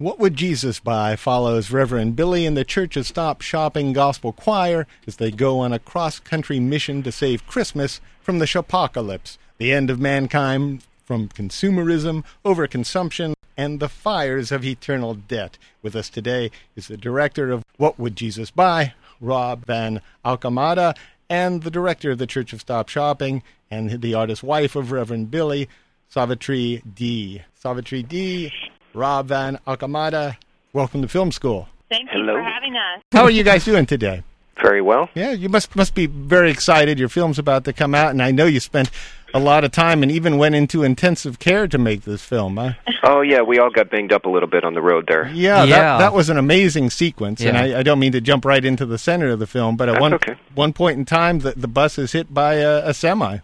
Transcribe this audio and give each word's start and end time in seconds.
What 0.00 0.18
Would 0.18 0.34
Jesus 0.34 0.80
Buy 0.80 1.14
follows 1.14 1.70
Reverend 1.70 2.16
Billy 2.16 2.46
and 2.46 2.56
the 2.56 2.64
Church 2.64 2.96
of 2.96 3.06
Stop 3.06 3.42
Shopping 3.42 3.92
Gospel 3.92 4.32
Choir 4.32 4.86
as 5.06 5.16
they 5.16 5.30
go 5.30 5.58
on 5.58 5.74
a 5.74 5.78
cross 5.78 6.18
country 6.18 6.58
mission 6.58 7.02
to 7.02 7.12
save 7.12 7.46
Christmas 7.46 8.00
from 8.22 8.38
the 8.38 8.50
apocalypse, 8.58 9.36
the 9.58 9.74
end 9.74 9.90
of 9.90 10.00
mankind 10.00 10.84
from 11.04 11.28
consumerism, 11.28 12.24
overconsumption, 12.46 13.34
and 13.58 13.78
the 13.78 13.90
fires 13.90 14.50
of 14.50 14.64
eternal 14.64 15.12
debt. 15.12 15.58
With 15.82 15.94
us 15.94 16.08
today 16.08 16.50
is 16.74 16.88
the 16.88 16.96
director 16.96 17.52
of 17.52 17.62
What 17.76 17.98
Would 17.98 18.16
Jesus 18.16 18.50
Buy, 18.50 18.94
Rob 19.20 19.66
Van 19.66 20.00
Alcamada, 20.24 20.96
and 21.28 21.62
the 21.62 21.70
director 21.70 22.12
of 22.12 22.16
the 22.16 22.26
Church 22.26 22.54
of 22.54 22.62
Stop 22.62 22.88
Shopping 22.88 23.42
and 23.70 24.00
the 24.00 24.14
artist 24.14 24.42
wife 24.42 24.76
of 24.76 24.92
Reverend 24.92 25.30
Billy, 25.30 25.68
Savitri 26.08 26.82
D. 26.94 27.42
Savitri 27.54 28.02
D 28.02 28.50
Rob 28.94 29.28
VanAlkemade. 29.28 30.36
Welcome 30.72 31.02
to 31.02 31.08
Film 31.08 31.32
School. 31.32 31.68
Thank 31.88 32.08
Hello. 32.10 32.34
you 32.36 32.38
for 32.38 32.42
having 32.42 32.74
us. 32.76 33.02
How 33.12 33.24
are 33.24 33.30
you 33.30 33.42
guys 33.42 33.64
doing 33.64 33.86
today? 33.86 34.22
Very 34.62 34.82
well. 34.82 35.08
Yeah, 35.14 35.30
you 35.32 35.48
must 35.48 35.74
must 35.74 35.94
be 35.94 36.06
very 36.06 36.50
excited. 36.50 36.98
Your 36.98 37.08
film's 37.08 37.38
about 37.38 37.64
to 37.64 37.72
come 37.72 37.94
out, 37.94 38.10
and 38.10 38.22
I 38.22 38.30
know 38.30 38.44
you 38.46 38.60
spent 38.60 38.90
a 39.32 39.38
lot 39.38 39.64
of 39.64 39.72
time 39.72 40.02
and 40.02 40.12
even 40.12 40.36
went 40.36 40.54
into 40.54 40.82
intensive 40.82 41.38
care 41.38 41.66
to 41.66 41.78
make 41.78 42.02
this 42.02 42.22
film. 42.22 42.56
Huh? 42.56 42.72
Oh 43.02 43.22
yeah, 43.22 43.40
we 43.40 43.58
all 43.58 43.70
got 43.70 43.88
banged 43.90 44.12
up 44.12 44.26
a 44.26 44.28
little 44.28 44.48
bit 44.48 44.62
on 44.62 44.74
the 44.74 44.82
road 44.82 45.06
there. 45.08 45.26
Yeah, 45.28 45.64
Yeah. 45.64 45.78
That, 45.78 45.98
that 45.98 46.12
was 46.12 46.28
an 46.28 46.36
amazing 46.36 46.90
sequence, 46.90 47.40
and 47.40 47.56
I, 47.56 47.78
I 47.78 47.82
don't 47.82 47.98
mean 47.98 48.12
to 48.12 48.20
jump 48.20 48.44
right 48.44 48.62
into 48.62 48.84
the 48.84 48.98
center 48.98 49.30
of 49.30 49.38
the 49.38 49.46
film, 49.46 49.78
but 49.78 49.88
at 49.88 49.92
That's 49.92 50.00
one 50.02 50.14
okay. 50.14 50.34
one 50.54 50.74
point 50.74 50.98
in 50.98 51.06
time, 51.06 51.38
the, 51.38 51.52
the 51.52 51.66
bus 51.66 51.96
is 51.98 52.12
hit 52.12 52.32
by 52.32 52.56
a, 52.56 52.88
a 52.88 52.94
semi. 52.94 53.38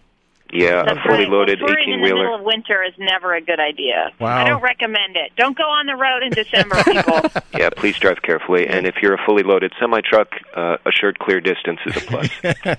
Yeah, 0.52 0.84
That's 0.86 0.98
a 0.98 1.02
fully 1.08 1.24
right. 1.24 1.28
loaded 1.28 1.60
Well, 1.60 1.68
touring 1.70 1.82
eighteen 1.82 1.94
in 1.94 2.00
the 2.00 2.06
middle 2.06 2.20
wheeler. 2.22 2.38
of 2.38 2.44
winter 2.44 2.82
is 2.84 2.94
never 2.98 3.34
a 3.34 3.40
good 3.40 3.58
idea. 3.60 4.12
Wow. 4.20 4.36
I 4.38 4.44
don't 4.44 4.62
recommend 4.62 5.16
it. 5.16 5.32
Don't 5.36 5.56
go 5.56 5.64
on 5.64 5.86
the 5.86 5.96
road 5.96 6.22
in 6.22 6.30
December, 6.30 6.76
people. 6.84 7.20
Yeah, 7.58 7.70
please 7.70 7.96
drive 7.98 8.20
carefully. 8.22 8.68
And 8.68 8.86
if 8.86 8.96
you're 9.00 9.14
a 9.14 9.24
fully 9.24 9.42
loaded 9.42 9.72
semi 9.80 10.00
truck, 10.02 10.28
uh, 10.54 10.76
assured 10.84 11.18
clear 11.18 11.40
distance 11.40 11.80
is 11.86 11.96
a 11.96 12.00
plus. 12.00 12.28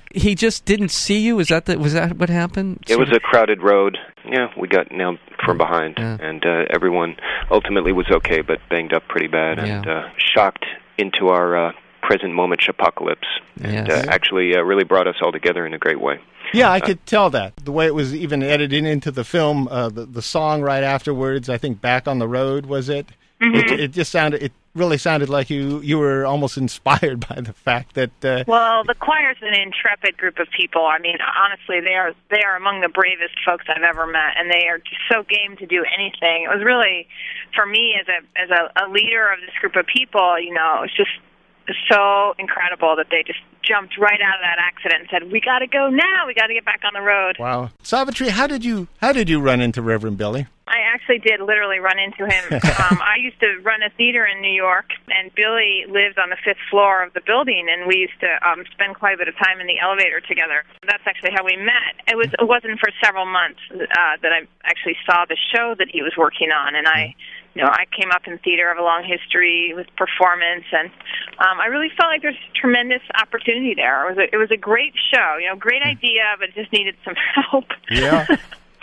He 0.14 0.36
just 0.36 0.66
didn't 0.66 0.90
see 0.90 1.20
you. 1.20 1.40
Is 1.40 1.48
that 1.48 1.66
the, 1.66 1.78
was 1.80 1.94
that 1.94 2.16
what 2.18 2.30
happened? 2.30 2.84
it 2.88 2.98
was 3.00 3.10
a 3.12 3.20
crowded 3.20 3.62
road. 3.64 3.98
Yeah, 4.24 4.48
we 4.58 4.68
got 4.68 4.92
nailed 4.92 5.20
from 5.44 5.58
behind, 5.58 5.96
Yeah. 5.98 6.18
and 6.22 6.46
uh, 6.46 6.66
everyone 6.70 7.16
ultimately 7.50 7.92
was 7.92 8.06
okay, 8.12 8.42
but 8.42 8.60
banged 8.70 8.94
up 8.94 9.08
pretty 9.08 9.28
bad 9.28 9.58
and 9.60 9.88
uh, 9.88 10.10
shocked 10.18 10.66
into 10.98 11.30
our 11.30 11.68
uh, 11.70 11.72
present 12.08 12.34
moment 12.34 12.62
apocalypse. 12.70 13.28
And 13.62 13.88
Yes. 13.88 14.08
uh, 14.08 14.10
actually, 14.10 14.56
uh, 14.56 14.62
really 14.62 14.86
brought 14.86 15.08
us 15.08 15.18
all 15.22 15.32
together 15.34 15.66
in 15.66 15.74
a 15.74 15.78
great 15.78 16.00
way. 16.00 16.20
Yeah, 16.54 16.72
I 16.72 16.80
could 16.80 17.06
tell 17.06 17.30
that 17.32 17.58
the 17.58 17.74
way 17.74 17.88
it 17.88 17.94
was 17.94 18.16
even 18.16 18.42
edited 18.42 18.86
into 18.86 19.12
the 19.12 19.26
film. 19.26 19.68
Uh, 19.68 19.90
the 19.90 20.06
the 20.06 20.22
song 20.22 20.62
right 20.62 20.84
afterwards, 20.84 21.50
I 21.50 21.58
think, 21.58 21.82
"Back 21.82 22.08
on 22.08 22.20
the 22.20 22.28
Road" 22.28 22.66
was 22.66 22.88
it? 22.88 23.08
It, 23.42 23.80
it 23.80 23.92
just 23.92 24.12
sounded. 24.12 24.42
It 24.42 24.52
really 24.74 24.98
sounded 24.98 25.28
like 25.30 25.50
you 25.50 25.82
you 25.82 26.00
were 26.00 26.26
almost 26.26 26.58
inspired 26.66 27.28
by 27.28 27.42
the 27.42 27.52
fact 27.54 27.96
that. 27.96 28.12
Uh, 28.24 28.46
well, 28.48 28.86
the 28.86 28.96
choir's 28.96 29.36
an 29.42 29.54
intrepid 29.54 30.18
group 30.18 30.40
of 30.40 30.48
people. 30.56 30.86
I 30.86 31.00
mean, 31.00 31.18
honestly, 31.44 31.82
they 31.82 31.96
are 31.96 32.14
they 32.30 32.42
are 32.44 32.56
among 32.56 32.80
the 32.80 32.90
bravest 32.90 33.36
folks 33.46 33.66
I've 33.68 33.84
ever 33.84 34.08
met, 34.08 34.38
and 34.38 34.50
they 34.50 34.68
are 34.70 34.78
just 34.80 35.02
so 35.12 35.24
game 35.24 35.58
to 35.58 35.66
do 35.68 35.84
anything. 36.00 36.44
It 36.48 36.50
was 36.56 36.64
really, 36.64 37.08
for 37.54 37.66
me 37.66 37.96
as 38.00 38.08
a 38.08 38.20
as 38.42 38.50
a, 38.50 38.86
a 38.86 38.90
leader 38.90 39.28
of 39.28 39.42
this 39.42 39.54
group 39.60 39.76
of 39.76 39.86
people, 39.86 40.40
you 40.40 40.54
know, 40.54 40.82
it's 40.86 40.96
just 40.96 41.12
so 41.90 42.34
incredible 42.40 42.96
that 42.96 43.08
they 43.10 43.24
just 43.26 43.40
jumped 43.64 43.98
right 43.98 44.20
out 44.22 44.36
of 44.36 44.42
that 44.42 44.58
accident 44.60 45.02
and 45.02 45.10
said, 45.12 45.32
"We 45.32 45.42
got 45.42 45.60
to 45.60 45.68
go 45.68 45.90
now. 45.90 46.28
We 46.28 46.34
got 46.34 46.48
to 46.48 46.54
get 46.54 46.66
back 46.66 46.82
on 46.86 46.94
the 46.94 47.02
road." 47.02 47.38
wow, 47.40 47.70
Savitri, 47.84 48.30
how 48.30 48.48
did 48.48 48.64
you 48.64 48.88
how 49.00 49.12
did 49.12 49.30
you 49.30 49.40
run 49.40 49.62
into 49.62 49.82
Reverend 49.82 50.18
Billy? 50.18 50.48
I 50.68 50.84
actually 50.94 51.20
did 51.20 51.40
literally 51.40 51.80
run 51.80 51.98
into 51.98 52.28
him. 52.28 52.44
um, 52.52 53.00
I 53.00 53.16
used 53.20 53.40
to 53.40 53.60
run 53.64 53.82
a 53.84 53.90
theater 53.96 54.26
in 54.26 54.42
New 54.42 54.52
York, 54.52 54.92
and 55.08 55.34
Billy 55.34 55.86
lived 55.88 56.20
on 56.20 56.30
the 56.30 56.38
fifth 56.44 56.60
floor 56.70 57.04
of 57.04 57.14
the 57.14 57.22
building, 57.26 57.68
and 57.72 57.88
we 57.88 57.98
used 57.98 58.20
to 58.20 58.32
um, 58.44 58.64
spend 58.72 58.96
quite 58.96 59.16
a 59.16 59.18
bit 59.18 59.28
of 59.28 59.36
time 59.38 59.60
in 59.60 59.68
the 59.68 59.80
elevator 59.80 60.20
together. 60.20 60.64
That's 60.86 61.04
actually 61.08 61.32
how 61.32 61.44
we 61.46 61.56
met. 61.56 61.96
It 62.08 62.18
was 62.18 62.28
it 62.28 62.48
wasn't 62.48 62.80
for 62.80 62.92
several 63.04 63.26
months 63.26 63.60
uh, 63.72 64.20
that 64.22 64.32
I 64.32 64.48
actually 64.64 64.98
saw 65.06 65.26
the 65.26 65.38
show 65.56 65.76
that 65.80 65.88
he 65.90 66.02
was 66.02 66.14
working 66.18 66.52
on, 66.52 66.76
and 66.76 66.88
I. 66.88 67.16
You 67.58 67.64
know, 67.64 67.70
I 67.72 67.86
came 68.00 68.12
up 68.12 68.22
in 68.28 68.38
theater, 68.40 68.72
of 68.72 68.78
a 68.78 68.84
long 68.84 69.04
history 69.04 69.74
with 69.76 69.88
performance, 69.98 70.66
and 70.72 70.90
um, 71.40 71.60
I 71.60 71.66
really 71.68 71.90
felt 71.98 72.12
like 72.12 72.22
there's 72.22 72.38
tremendous 72.56 73.02
opportunity 73.20 73.74
there. 73.76 74.06
It 74.10 74.16
was 74.16 74.18
a, 74.30 74.36
it 74.36 74.38
was 74.38 74.52
a 74.52 74.58
great 74.58 74.94
show, 75.14 75.38
you 75.42 75.50
know, 75.50 75.56
great 75.56 75.82
idea, 75.82 76.22
but 76.40 76.50
it 76.50 76.56
just 76.56 76.72
needed 76.72 76.96
some 77.04 77.16
help. 77.52 77.66
Yeah. 77.90 78.28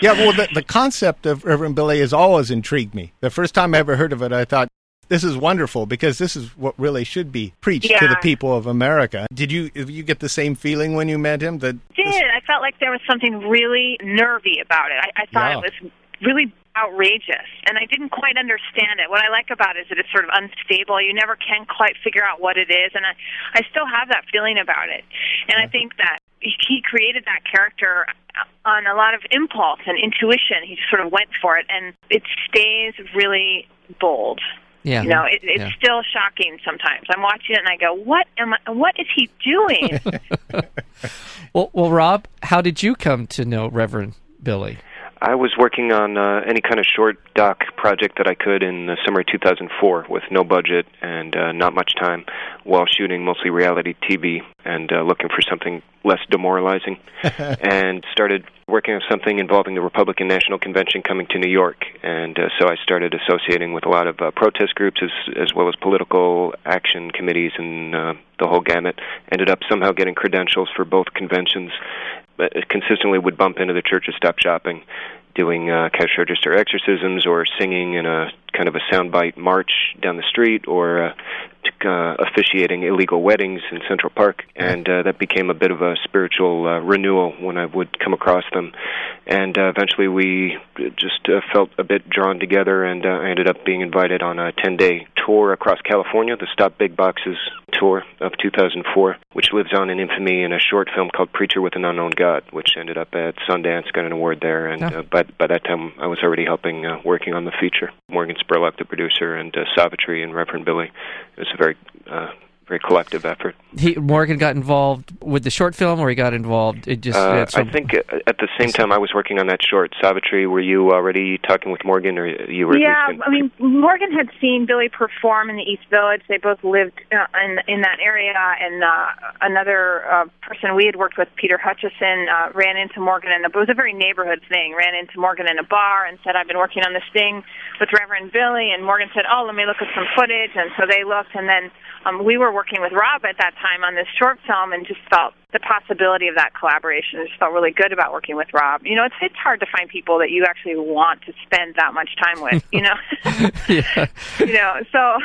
Yeah, 0.00 0.12
well, 0.14 0.32
the, 0.32 0.48
the 0.52 0.62
concept 0.64 1.24
of 1.24 1.44
Reverend 1.44 1.76
Billy 1.76 2.00
has 2.00 2.12
always 2.12 2.50
intrigued 2.50 2.96
me. 2.96 3.12
The 3.20 3.30
first 3.30 3.54
time 3.54 3.74
I 3.74 3.78
ever 3.78 3.94
heard 3.94 4.12
of 4.12 4.22
it, 4.22 4.32
I 4.32 4.44
thought, 4.44 4.66
this 5.08 5.22
is 5.22 5.36
wonderful 5.36 5.86
because 5.86 6.18
this 6.18 6.34
is 6.34 6.48
what 6.56 6.74
really 6.78 7.04
should 7.04 7.30
be 7.30 7.54
preached 7.60 7.88
to 8.00 8.08
the 8.08 8.16
people 8.22 8.56
of 8.56 8.66
America. 8.66 9.26
Did 9.32 9.52
you 9.52 9.70
you 9.74 10.02
get 10.02 10.18
the 10.18 10.28
same 10.30 10.54
feeling 10.56 10.94
when 10.94 11.08
you 11.08 11.18
met 11.18 11.42
him? 11.42 11.58
That 11.58 11.74
did. 11.94 12.06
this- 12.06 12.16
I 12.16 12.40
felt 12.46 12.60
like 12.62 12.78
there 12.80 12.90
was 12.90 13.00
something 13.08 13.38
really 13.48 13.98
nervy 14.02 14.58
about 14.60 14.90
it. 14.90 14.96
I, 15.00 15.22
I 15.22 15.26
thought 15.26 15.50
Yeah. 15.52 15.58
it 15.68 15.74
was 15.82 15.92
really 16.22 16.52
outrageous, 16.76 17.46
and 17.68 17.78
I 17.78 17.86
didn't 17.86 18.10
quite 18.10 18.36
understand 18.36 18.98
it. 19.02 19.08
What 19.10 19.22
I 19.22 19.28
like 19.30 19.50
about 19.50 19.76
it 19.76 19.80
is 19.82 19.88
that 19.90 19.98
it's 19.98 20.10
sort 20.12 20.24
of 20.24 20.30
unstable. 20.34 21.00
You 21.00 21.14
never 21.14 21.36
can 21.36 21.66
quite 21.66 21.94
figure 22.02 22.24
out 22.24 22.40
what 22.40 22.56
it 22.56 22.70
is, 22.70 22.92
and 22.94 23.06
I, 23.06 23.14
I 23.54 23.62
still 23.70 23.86
have 23.86 24.08
that 24.08 24.24
feeling 24.32 24.58
about 24.58 24.88
it. 24.88 25.04
And 25.48 25.62
I 25.62 25.66
think 25.68 25.96
that 25.98 26.18
he 26.40 26.82
created 26.84 27.24
that 27.24 27.40
character 27.50 28.06
on 28.66 28.86
a 28.86 28.94
lot 28.94 29.14
of 29.14 29.20
impulse 29.30 29.80
and 29.86 29.96
intuition. 29.98 30.66
He 30.66 30.76
just 30.76 30.90
sort 30.90 31.04
of 31.04 31.12
went 31.12 31.30
for 31.40 31.56
it, 31.56 31.66
and 31.68 31.94
it 32.10 32.22
stays 32.50 32.94
really 33.14 33.66
bold. 34.00 34.40
yeah. 34.82 35.02
You 35.02 35.08
know, 35.08 35.24
it, 35.24 35.40
it's 35.42 35.60
Yeah. 35.62 35.70
still 35.80 36.02
shocking 36.02 36.58
sometimes. 36.64 37.06
I'm 37.14 37.22
watching 37.22 37.56
it 37.56 37.60
and 37.60 37.68
I 37.68 37.76
go, 37.76 37.94
"What 37.94 38.26
am 38.36 38.52
I? 38.54 38.70
What 38.70 38.94
is 38.98 39.06
he 39.14 39.30
doing?" 39.44 40.00
Well, 41.52 41.70
well, 41.72 41.90
Rob, 41.92 42.26
how 42.42 42.60
did 42.60 42.82
you 42.82 42.96
come 42.96 43.28
to 43.28 43.44
know 43.44 43.68
Reverend 43.68 44.14
Billy? 44.42 44.78
I 45.24 45.36
was 45.36 45.54
working 45.58 45.90
on 45.90 46.18
uh, 46.18 46.42
any 46.46 46.60
kind 46.60 46.78
of 46.78 46.84
short 46.84 47.16
doc 47.34 47.60
project 47.78 48.18
that 48.18 48.28
I 48.28 48.34
could 48.34 48.62
in 48.62 48.84
the 48.84 48.98
summer 49.06 49.20
of 49.20 49.26
2004 49.26 50.04
with 50.10 50.22
no 50.30 50.44
budget 50.44 50.84
and 51.00 51.34
uh, 51.34 51.52
not 51.52 51.74
much 51.74 51.94
time 51.98 52.26
while 52.64 52.84
shooting 52.84 53.24
mostly 53.24 53.48
reality 53.48 53.94
TV 54.02 54.42
and 54.66 54.92
uh, 54.92 55.00
looking 55.00 55.30
for 55.30 55.40
something 55.40 55.82
less 56.04 56.20
demoralizing. 56.30 56.98
And 57.62 58.04
started 58.12 58.44
working 58.68 58.94
on 58.94 59.00
something 59.10 59.38
involving 59.38 59.74
the 59.74 59.80
Republican 59.80 60.28
National 60.28 60.58
Convention 60.58 61.00
coming 61.02 61.26
to 61.30 61.38
New 61.38 61.50
York. 61.50 61.84
And 62.02 62.38
uh, 62.38 62.48
so 62.58 62.68
I 62.68 62.76
started 62.82 63.14
associating 63.14 63.72
with 63.72 63.86
a 63.86 63.88
lot 63.88 64.06
of 64.06 64.20
uh, 64.20 64.30
protest 64.30 64.74
groups 64.74 65.00
as 65.02 65.10
as 65.36 65.54
well 65.54 65.68
as 65.68 65.74
political 65.76 66.54
action 66.66 67.10
committees 67.10 67.52
and 67.56 67.94
uh, 67.94 68.14
the 68.38 68.46
whole 68.46 68.60
gamut. 68.60 69.00
Ended 69.32 69.48
up 69.48 69.60
somehow 69.70 69.92
getting 69.92 70.14
credentials 70.14 70.68
for 70.76 70.84
both 70.84 71.06
conventions 71.14 71.72
consistently 72.68 73.18
would 73.18 73.36
bump 73.36 73.58
into 73.58 73.74
the 73.74 73.82
Church 73.82 74.08
of 74.08 74.14
Stop 74.14 74.38
Shopping, 74.38 74.82
doing 75.34 75.70
uh, 75.70 75.90
cash 75.92 76.16
register 76.18 76.54
exorcisms 76.54 77.26
or 77.26 77.44
singing 77.58 77.94
in 77.94 78.06
a 78.06 78.30
kind 78.56 78.68
of 78.68 78.74
a 78.76 78.80
soundbite 78.92 79.36
march 79.36 79.70
down 80.00 80.16
the 80.16 80.22
street 80.28 80.66
or 80.68 81.06
uh, 81.06 81.14
uh, 81.84 82.14
officiating 82.18 82.82
illegal 82.82 83.22
weddings 83.22 83.60
in 83.70 83.80
Central 83.88 84.10
Park, 84.14 84.42
and 84.56 84.88
uh, 84.88 85.02
that 85.02 85.18
became 85.18 85.50
a 85.50 85.54
bit 85.54 85.70
of 85.70 85.82
a 85.82 85.96
spiritual 86.04 86.66
uh, 86.66 86.78
renewal 86.80 87.32
when 87.40 87.58
I 87.58 87.66
would 87.66 87.98
come 87.98 88.14
across 88.14 88.44
them. 88.54 88.72
And 89.26 89.56
uh, 89.58 89.68
eventually, 89.74 90.08
we 90.08 90.56
just 90.96 91.28
uh, 91.28 91.40
felt 91.52 91.70
a 91.78 91.84
bit 91.84 92.08
drawn 92.08 92.38
together, 92.38 92.84
and 92.84 93.04
uh, 93.04 93.08
I 93.10 93.28
ended 93.30 93.48
up 93.48 93.64
being 93.64 93.80
invited 93.82 94.22
on 94.22 94.38
a 94.38 94.52
10-day 94.52 95.06
tour 95.26 95.52
across 95.52 95.80
California, 95.82 96.36
the 96.36 96.46
Stop 96.52 96.78
Big 96.78 96.96
Boxes 96.96 97.36
tour 97.72 98.04
of 98.20 98.32
2004, 98.40 99.16
which 99.32 99.52
lives 99.52 99.70
on 99.74 99.90
in 99.90 99.98
infamy 100.00 100.42
in 100.42 100.52
a 100.52 100.58
short 100.58 100.88
film 100.94 101.10
called 101.14 101.32
Preacher 101.32 101.60
with 101.60 101.76
an 101.76 101.84
Unknown 101.84 102.12
God, 102.14 102.44
which 102.50 102.76
ended 102.78 102.96
up 102.98 103.14
at 103.14 103.34
Sundance, 103.48 103.90
got 103.92 104.04
an 104.04 104.12
award 104.12 104.38
there, 104.40 104.68
and 104.68 104.80
Yeah. 104.80 104.98
uh, 104.98 105.02
by 105.02 105.22
by 105.38 105.46
that 105.48 105.64
time 105.64 105.92
I 105.98 106.06
was 106.06 106.20
already 106.22 106.44
helping 106.44 106.86
uh, 106.86 107.00
working 107.04 107.34
on 107.34 107.44
the 107.44 107.52
feature. 107.60 107.90
Morgan 108.08 108.36
Spurlock, 108.46 108.78
the 108.78 108.84
producer, 108.84 109.36
and 109.36 109.56
uh, 109.56 109.64
Savitri 109.76 110.22
and 110.22 110.34
Reverend 110.34 110.64
Billy. 110.64 110.90
It 111.36 111.40
was 111.40 111.48
a 111.52 111.56
very 111.56 111.76
uh, 112.10 112.28
very 112.66 112.80
collective 112.80 113.24
effort. 113.24 113.54
He 113.76 113.94
Morgan 113.96 114.38
got 114.38 114.56
involved 114.56 115.12
with 115.20 115.44
the 115.44 115.50
short 115.50 115.74
film, 115.74 116.00
or 116.00 116.08
he 116.08 116.14
got 116.14 116.32
involved. 116.34 116.88
It 116.88 117.00
just. 117.00 117.18
Uh, 117.18 117.42
it's 117.42 117.54
I 117.56 117.64
think 117.64 117.92
uh, 117.94 118.00
at 118.26 118.38
the 118.38 118.48
same 118.58 118.70
time 118.70 118.92
I 118.92 118.98
was 118.98 119.12
working 119.14 119.38
on 119.38 119.46
that 119.48 119.60
short, 119.62 119.94
Savitri. 120.00 120.46
Were 120.46 120.60
you 120.60 120.90
already 120.92 121.38
talking 121.38 121.72
with 121.72 121.84
Morgan, 121.84 122.18
or 122.18 122.26
you 122.50 122.66
were? 122.66 122.76
at 122.76 122.80
Yeah, 122.80 123.06
least 123.08 123.14
in- 123.16 123.22
I 123.22 123.30
mean, 123.30 123.50
Morgan 123.80 124.12
had 124.12 124.28
seen 124.40 124.64
Billy 124.66 124.88
perform 124.88 125.50
in 125.50 125.56
the 125.56 125.62
East 125.62 125.82
Village. 125.90 126.22
They 126.28 126.38
both 126.38 126.62
lived 126.64 127.00
uh, 127.12 127.26
in 127.44 127.58
in 127.68 127.80
that 127.82 127.98
area, 128.02 128.32
and 128.34 128.82
uh, 128.82 129.06
another 129.40 130.04
uh, 130.10 130.24
person 130.42 130.74
we 130.74 130.86
had 130.86 130.96
worked 130.96 131.18
with, 131.18 131.28
Peter 131.36 131.58
Hutchison, 131.58 132.26
uh, 132.30 132.50
ran 132.54 132.76
into 132.76 133.00
Morgan, 133.00 133.30
and 133.34 133.44
it 133.44 133.54
was 133.54 133.68
a 133.68 133.74
very 133.74 133.92
neighborhood 133.92 134.40
thing. 134.48 134.74
Ran 134.76 134.94
into 134.94 135.18
Morgan 135.20 135.46
in 135.50 135.58
a 135.58 135.64
bar 135.64 136.06
and 136.06 136.18
said, 136.24 136.36
"I've 136.36 136.48
been 136.48 136.58
working 136.58 136.82
on 136.84 136.92
this 136.92 137.04
thing 137.12 137.42
with 137.80 137.90
Reverend 137.92 138.32
Billy," 138.32 138.70
and 138.72 138.84
Morgan 138.84 139.08
said, 139.14 139.24
"Oh, 139.30 139.44
let 139.46 139.54
me 139.54 139.66
look 139.66 139.76
at 139.80 139.88
some 139.94 140.06
footage," 140.16 140.52
and 140.54 140.70
so 140.78 140.86
they 140.88 141.04
looked, 141.04 141.34
and 141.34 141.48
then 141.48 141.70
um, 142.06 142.24
we 142.24 142.38
were 142.38 142.52
working 142.54 142.80
with 142.80 142.92
Rob 142.92 143.26
at 143.26 143.36
that 143.42 143.54
time 143.60 143.82
on 143.82 143.94
this 143.94 144.06
short 144.16 144.38
film, 144.46 144.72
and 144.72 144.86
just 144.86 145.02
felt 145.10 145.34
the 145.54 145.60
possibility 145.60 146.26
of 146.26 146.34
that 146.34 146.52
collaboration. 146.52 147.20
I 147.20 147.26
just 147.26 147.38
felt 147.38 147.52
really 147.52 147.70
good 147.70 147.92
about 147.92 148.12
working 148.12 148.34
with 148.34 148.48
Rob. 148.52 148.84
You 148.84 148.96
know, 148.96 149.04
it's 149.04 149.14
it's 149.22 149.36
hard 149.36 149.60
to 149.60 149.66
find 149.66 149.88
people 149.88 150.18
that 150.18 150.30
you 150.30 150.44
actually 150.44 150.76
want 150.76 151.22
to 151.22 151.32
spend 151.46 151.76
that 151.76 151.94
much 151.94 152.10
time 152.20 152.42
with. 152.42 152.64
You 152.72 152.82
know, 152.82 152.96
yeah. 153.68 154.06
you 154.40 154.52
know. 154.52 154.82
So 154.90 155.18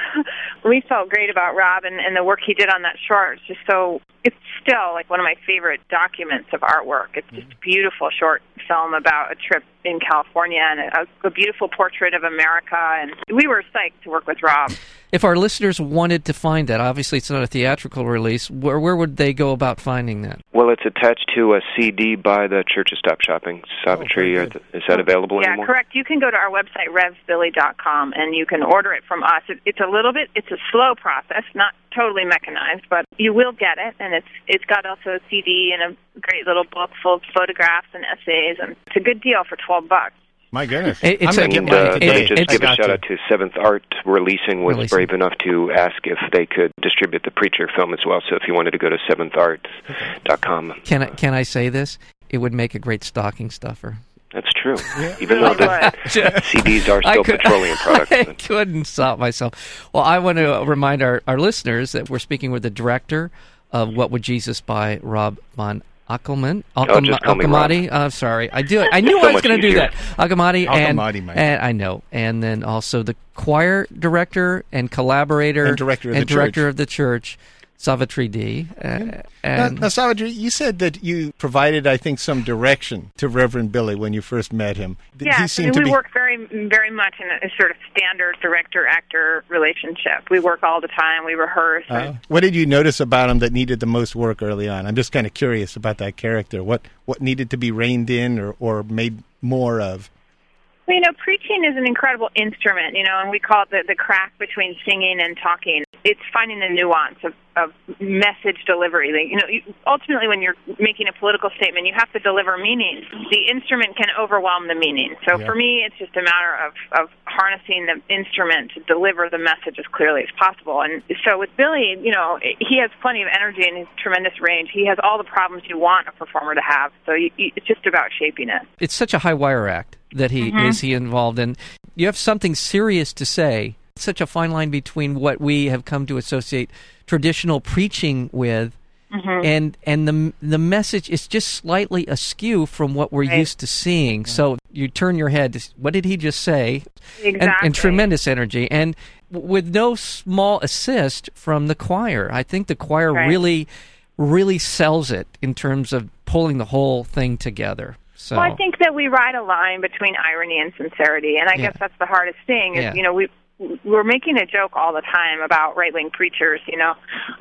we 0.63 0.81
felt 0.87 1.09
great 1.09 1.31
about 1.31 1.55
Rob 1.55 1.83
and, 1.83 1.99
and 1.99 2.15
the 2.15 2.23
work 2.23 2.39
he 2.45 2.53
did 2.53 2.69
on 2.69 2.83
that 2.83 2.95
short. 3.05 3.39
It's 3.39 3.47
just 3.47 3.59
so 3.67 4.01
it's 4.23 4.35
still 4.61 4.93
like 4.93 5.09
one 5.09 5.19
of 5.19 5.23
my 5.23 5.35
favorite 5.47 5.81
documents 5.89 6.49
of 6.53 6.61
artwork. 6.61 7.15
It's 7.15 7.29
just 7.31 7.47
a 7.51 7.55
beautiful 7.61 8.09
short 8.17 8.41
film 8.67 8.93
about 8.93 9.31
a 9.31 9.35
trip 9.35 9.63
in 9.85 9.99
California 9.99 10.59
and 10.61 10.79
a, 10.79 11.27
a 11.27 11.31
beautiful 11.31 11.69
portrait 11.69 12.13
of 12.13 12.23
America. 12.23 12.75
And 12.75 13.11
we 13.33 13.47
were 13.47 13.63
psyched 13.73 14.03
to 14.03 14.09
work 14.09 14.27
with 14.27 14.43
Rob. 14.43 14.71
If 15.11 15.23
our 15.23 15.35
listeners 15.35 15.79
wanted 15.79 16.25
to 16.25 16.33
find 16.33 16.67
that, 16.67 16.81
obviously 16.81 17.17
it's 17.17 17.29
not 17.29 17.43
a 17.43 17.47
theatrical 17.47 18.05
release. 18.05 18.49
Where 18.49 18.79
where 18.79 18.95
would 18.95 19.17
they 19.17 19.33
go 19.33 19.51
about 19.51 19.79
finding 19.79 20.18
that? 20.23 20.41
well, 20.53 20.69
it's 20.69 20.85
attached 20.85 21.31
to 21.35 21.53
a 21.55 21.61
CD 21.75 22.15
by 22.15 22.47
the 22.47 22.63
Church 22.67 22.91
of 22.91 22.97
Stop 22.97 23.21
Shopping. 23.21 23.63
Savitri, 23.83 24.31
oh, 24.33 24.35
very 24.35 24.37
are 24.37 24.45
good. 24.49 24.61
th- 24.71 24.83
is 24.83 24.83
that 24.87 24.99
available 24.99 25.41
Yeah, 25.41 25.49
anymore? 25.49 25.67
correct. 25.67 25.95
You 25.95 26.03
can 26.03 26.19
go 26.19 26.29
to 26.31 26.37
our 26.37 26.49
website 26.49 26.87
revbilly.com 26.91 28.13
and 28.15 28.35
you 28.35 28.45
can 28.45 28.63
order 28.63 28.93
it 28.93 29.03
from 29.07 29.23
us. 29.23 29.41
It, 29.47 29.59
it's 29.65 29.79
a 29.79 29.87
little 29.89 30.13
bit 30.13 30.29
it's 30.35 30.51
a 30.51 30.57
slow 30.71 30.95
process, 30.95 31.43
not 31.55 31.73
totally 31.95 32.25
mechanized, 32.25 32.85
but 32.89 33.05
you 33.17 33.33
will 33.33 33.51
get 33.51 33.77
it 33.77 33.95
and 33.99 34.13
it's 34.13 34.27
it's 34.47 34.65
got 34.65 34.85
also 34.85 35.11
a 35.15 35.19
CD 35.29 35.73
and 35.73 35.93
a 35.95 36.19
great 36.19 36.45
little 36.45 36.65
book 36.65 36.91
full 37.01 37.15
of 37.15 37.21
photographs 37.33 37.87
and 37.93 38.03
essays 38.05 38.57
and 38.61 38.75
it's 38.87 38.95
a 38.95 38.99
good 38.99 39.21
deal 39.21 39.43
for 39.47 39.57
12 39.65 39.87
bucks. 39.87 40.13
My 40.51 40.65
goodness. 40.65 40.97
It- 41.03 41.21
it's 41.21 41.37
I'm 41.37 41.49
going 41.51 41.51
to 41.51 41.57
And 41.59 41.69
uh, 41.69 41.75
it- 41.75 41.93
today. 41.93 42.07
let 42.07 42.15
me 42.15 42.21
just 42.27 42.41
it's- 42.41 42.57
give 42.57 42.63
a 42.69 42.75
shout 42.75 42.85
to. 42.87 42.91
out 42.93 43.01
to 43.03 43.17
Seventh 43.29 43.53
Art 43.57 43.83
Releasing 44.05 44.63
was 44.63 44.75
Releasing. 44.77 44.95
brave 44.95 45.09
enough 45.11 45.33
to 45.43 45.71
ask 45.71 45.95
if 46.05 46.17
they 46.31 46.45
could 46.45 46.71
distribute 46.81 47.23
the 47.23 47.31
Preacher 47.31 47.69
film 47.75 47.93
as 47.93 47.99
well. 48.05 48.21
So 48.27 48.35
if 48.35 48.47
you 48.47 48.53
wanted 48.55 48.71
to 48.71 48.77
go 48.79 48.89
to 48.89 48.97
seventhart.com, 49.09 50.73
Can 50.85 51.03
I 51.03 51.05
can 51.07 51.33
I 51.33 51.43
say 51.43 51.69
this? 51.69 51.97
It 52.29 52.37
would 52.39 52.53
make 52.53 52.75
a 52.75 52.79
great 52.79 53.03
stocking 53.03 53.49
stuffer. 53.51 53.97
that's 54.33 54.51
true. 54.53 54.75
Even 55.19 55.41
though 55.41 55.53
Really 55.53 55.57
the 55.57 55.91
would. 56.05 56.43
CDs 56.43 56.87
are 56.89 57.01
still 57.01 57.23
could- 57.23 57.39
petroleum 57.39 57.77
products. 57.83 58.11
I 58.11 58.23
couldn't 58.33 58.85
stop 58.85 59.19
myself. 59.19 59.89
Well, 59.93 60.03
I 60.03 60.19
want 60.19 60.37
to 60.37 60.63
remind 60.65 61.01
our, 61.01 61.21
our 61.27 61.39
listeners 61.39 61.91
that 61.93 62.09
we're 62.09 62.19
speaking 62.19 62.51
with 62.51 62.63
the 62.63 62.69
director 62.69 63.31
of 63.71 63.95
What 63.95 64.09
Would 64.11 64.21
Jesus 64.23 64.61
Buy, 64.61 64.99
Rob 65.03 65.37
von 65.55 65.81
Ackelman. 66.09 66.63
Oh, 66.75 66.99
just 67.01 67.21
call 67.21 67.35
me 67.35 67.45
Rob. 67.45 67.69
Akamati. 67.69 67.91
I'm 67.91 68.07
uh, 68.07 68.09
sorry. 68.09 68.51
I 68.51 68.61
do. 68.63 68.85
I 68.91 69.01
knew 69.01 69.21
So 69.21 69.27
I 69.27 69.33
was 69.33 69.41
going 69.41 69.61
to 69.61 69.67
do 69.67 69.75
that. 69.75 69.93
Akamati 70.17 70.67
and, 70.67 70.99
and 70.99 71.61
I 71.61 71.71
know. 71.71 72.01
And 72.11 72.41
then 72.41 72.63
also 72.63 73.03
the 73.03 73.15
choir 73.35 73.87
director 73.97 74.65
and 74.71 74.89
collaborator 74.89 75.65
And 75.65 75.77
director 75.77 76.09
of 76.09 76.15
and 76.15 76.23
the 76.23 76.33
director 76.33 76.61
church. 76.61 76.69
of 76.69 76.77
the 76.77 76.85
church, 76.85 77.37
Savitri 77.79 78.27
D. 78.27 78.67
Uh, 78.83 78.89
Now, 78.89 79.21
and 79.41 79.79
now, 79.79 79.87
Savitri, 79.87 80.29
you 80.29 80.49
said 80.49 80.79
that 80.79 81.01
you 81.01 81.31
provided, 81.37 81.87
I 81.87 81.95
think, 81.95 82.19
some 82.19 82.43
direction 82.43 83.11
to 83.15 83.29
Reverend 83.29 83.71
Billy 83.71 83.95
when 83.95 84.11
you 84.11 84.21
first 84.21 84.51
met 84.51 84.75
him. 84.75 84.97
Yeah, 85.17 85.37
he 85.37 85.43
I 85.43 85.45
seemed 85.45 85.67
mean, 85.67 85.73
to 85.75 85.79
we 85.79 85.85
be. 85.85 85.91
work 85.91 86.07
very, 86.13 86.35
very 86.67 86.91
much 86.91 87.15
in 87.21 87.27
a 87.27 87.49
sort 87.57 87.71
of 87.71 87.77
standard 87.89 88.35
director-actor 88.41 89.45
relationship. 89.47 90.29
We 90.29 90.41
work 90.41 90.61
all 90.61 90.81
the 90.81 90.89
time. 90.89 91.23
We 91.23 91.35
rehearse. 91.35 91.85
Uh, 91.89 91.93
and 91.93 92.19
what 92.27 92.41
did 92.41 92.53
you 92.53 92.65
notice 92.65 92.99
about 92.99 93.29
him 93.29 93.39
that 93.39 93.53
needed 93.53 93.79
the 93.79 93.85
most 93.85 94.13
work 94.13 94.41
early 94.41 94.67
on? 94.67 94.85
I'm 94.85 94.95
just 94.95 95.13
kind 95.13 95.25
of 95.25 95.33
curious 95.33 95.77
about 95.77 95.99
that 95.99 96.17
character. 96.17 96.61
What 96.61 96.81
what 97.05 97.21
needed 97.21 97.49
to 97.51 97.57
be 97.57 97.71
reined 97.71 98.09
in 98.09 98.39
or, 98.39 98.55
or 98.59 98.83
made 98.83 99.23
more 99.41 99.79
of? 99.79 100.09
Well, 100.85 100.95
you 100.95 101.01
know, 101.01 101.13
preaching 101.23 101.63
is 101.63 101.77
an 101.77 101.87
incredible 101.87 102.29
instrument, 102.35 102.97
you 102.97 103.03
know, 103.03 103.19
and 103.21 103.29
we 103.29 103.39
call 103.39 103.63
it 103.63 103.69
the, 103.69 103.83
the 103.87 103.95
crack 103.95 104.37
between 104.37 104.75
singing 104.83 105.19
and 105.21 105.37
talking. 105.41 105.85
It's 106.03 106.19
finding 106.33 106.59
the 106.59 106.69
nuance 106.69 107.17
of, 107.23 107.33
of 107.55 107.73
message 107.99 108.63
delivery. 108.65 109.09
You 109.29 109.37
know, 109.37 109.47
you, 109.49 109.61
ultimately, 109.85 110.27
when 110.27 110.41
you're 110.41 110.55
making 110.79 111.07
a 111.07 111.13
political 111.19 111.49
statement, 111.57 111.85
you 111.87 111.93
have 111.95 112.11
to 112.13 112.19
deliver 112.19 112.57
meaning. 112.57 113.03
The 113.31 113.47
instrument 113.51 113.97
can 113.97 114.07
overwhelm 114.19 114.67
the 114.67 114.75
meaning. 114.75 115.15
So 115.27 115.37
Yeah. 115.39 115.45
for 115.45 115.55
me, 115.55 115.83
it's 115.85 115.97
just 115.97 116.15
a 116.15 116.21
matter 116.23 116.55
of, 116.65 116.73
of 117.03 117.09
harnessing 117.25 117.85
the 117.87 118.01
instrument 118.13 118.71
to 118.75 118.79
deliver 118.81 119.27
the 119.29 119.37
message 119.37 119.77
as 119.77 119.85
clearly 119.91 120.21
as 120.23 120.29
possible. 120.37 120.81
And 120.81 121.03
so 121.25 121.37
with 121.37 121.49
Billy, 121.57 121.97
you 122.01 122.11
know, 122.11 122.39
he 122.59 122.77
has 122.79 122.91
plenty 123.01 123.21
of 123.21 123.27
energy 123.33 123.63
and 123.67 123.85
tremendous 124.01 124.39
range. 124.39 124.69
He 124.73 124.85
has 124.87 124.97
all 125.03 125.17
the 125.17 125.23
problems 125.25 125.63
you 125.67 125.77
want 125.77 126.07
a 126.07 126.11
performer 126.13 126.55
to 126.55 126.61
have. 126.65 126.91
So 127.05 127.13
you, 127.13 127.29
you, 127.37 127.51
it's 127.55 127.67
just 127.67 127.85
about 127.85 128.11
shaping 128.17 128.49
it. 128.49 128.61
it's 128.79 128.93
such 128.93 129.13
a 129.13 129.19
high 129.19 129.33
wire 129.33 129.67
act 129.67 129.97
that 130.13 130.31
he 130.31 130.49
Mm-hmm. 130.49 130.59
is 130.69 130.79
he 130.81 130.93
involved 130.93 131.37
in. 131.39 131.55
You 131.95 132.05
have 132.07 132.17
something 132.17 132.55
serious 132.55 133.11
to 133.13 133.25
say. 133.25 133.75
Such 133.99 134.21
a 134.21 134.27
fine 134.27 134.51
line 134.51 134.69
between 134.69 135.15
what 135.19 135.39
we 135.41 135.65
have 135.67 135.85
come 135.85 136.05
to 136.07 136.17
associate 136.17 136.69
traditional 137.07 137.59
preaching 137.61 138.29
with, 138.31 138.73
Mm-hmm. 139.11 139.43
and 139.43 139.77
and 139.87 140.07
the 140.07 140.33
the 140.39 140.59
message 140.59 141.09
is 141.09 141.27
just 141.27 141.47
slightly 141.47 142.05
askew 142.05 142.67
from 142.67 142.93
what 142.93 143.11
we're 143.11 143.25
Right. 143.25 143.39
used 143.39 143.59
to 143.61 143.65
seeing. 143.65 144.23
So 144.27 144.59
you 144.71 144.87
turn 144.87 145.15
your 145.17 145.29
head. 145.29 145.53
to, 145.53 145.67
What 145.77 145.93
did 145.93 146.05
he 146.05 146.15
just 146.15 146.41
say? 146.43 146.83
Exactly. 147.23 147.39
And, 147.39 147.51
and 147.63 147.73
tremendous 147.73 148.27
energy, 148.27 148.69
and 148.69 148.95
with 149.31 149.73
no 149.73 149.95
small 149.95 150.59
assist 150.61 151.31
from 151.33 151.65
the 151.65 151.73
choir. 151.73 152.29
I 152.31 152.43
think 152.43 152.67
the 152.67 152.75
choir 152.75 153.11
Right. 153.11 153.27
really, 153.27 153.67
really 154.19 154.59
sells 154.59 155.09
it 155.09 155.27
in 155.41 155.55
terms 155.55 155.91
of 155.91 156.09
pulling 156.25 156.59
the 156.59 156.65
whole 156.65 157.03
thing 157.03 157.35
together. 157.35 157.97
So 158.13 158.35
Well, 158.37 158.45
I 158.51 158.55
think 158.57 158.77
that 158.77 158.93
we 158.93 159.07
ride 159.07 159.33
a 159.33 159.41
line 159.41 159.81
between 159.81 160.13
irony 160.23 160.59
and 160.59 160.71
sincerity, 160.77 161.37
and 161.37 161.49
I 161.49 161.53
Yeah. 161.55 161.61
guess 161.71 161.77
that's 161.79 161.97
the 161.99 162.05
hardest 162.05 162.37
thing. 162.45 162.75
Is 162.75 162.83
Yeah. 162.83 162.93
you 162.93 163.01
know 163.01 163.13
we 163.13 163.27
we're 163.83 164.03
making 164.03 164.37
a 164.37 164.45
joke 164.45 164.71
all 164.75 164.93
the 164.93 165.01
time 165.01 165.41
about 165.41 165.75
right 165.75 165.93
wing 165.93 166.09
preachers, 166.11 166.61
you 166.67 166.77
know, 166.77 166.93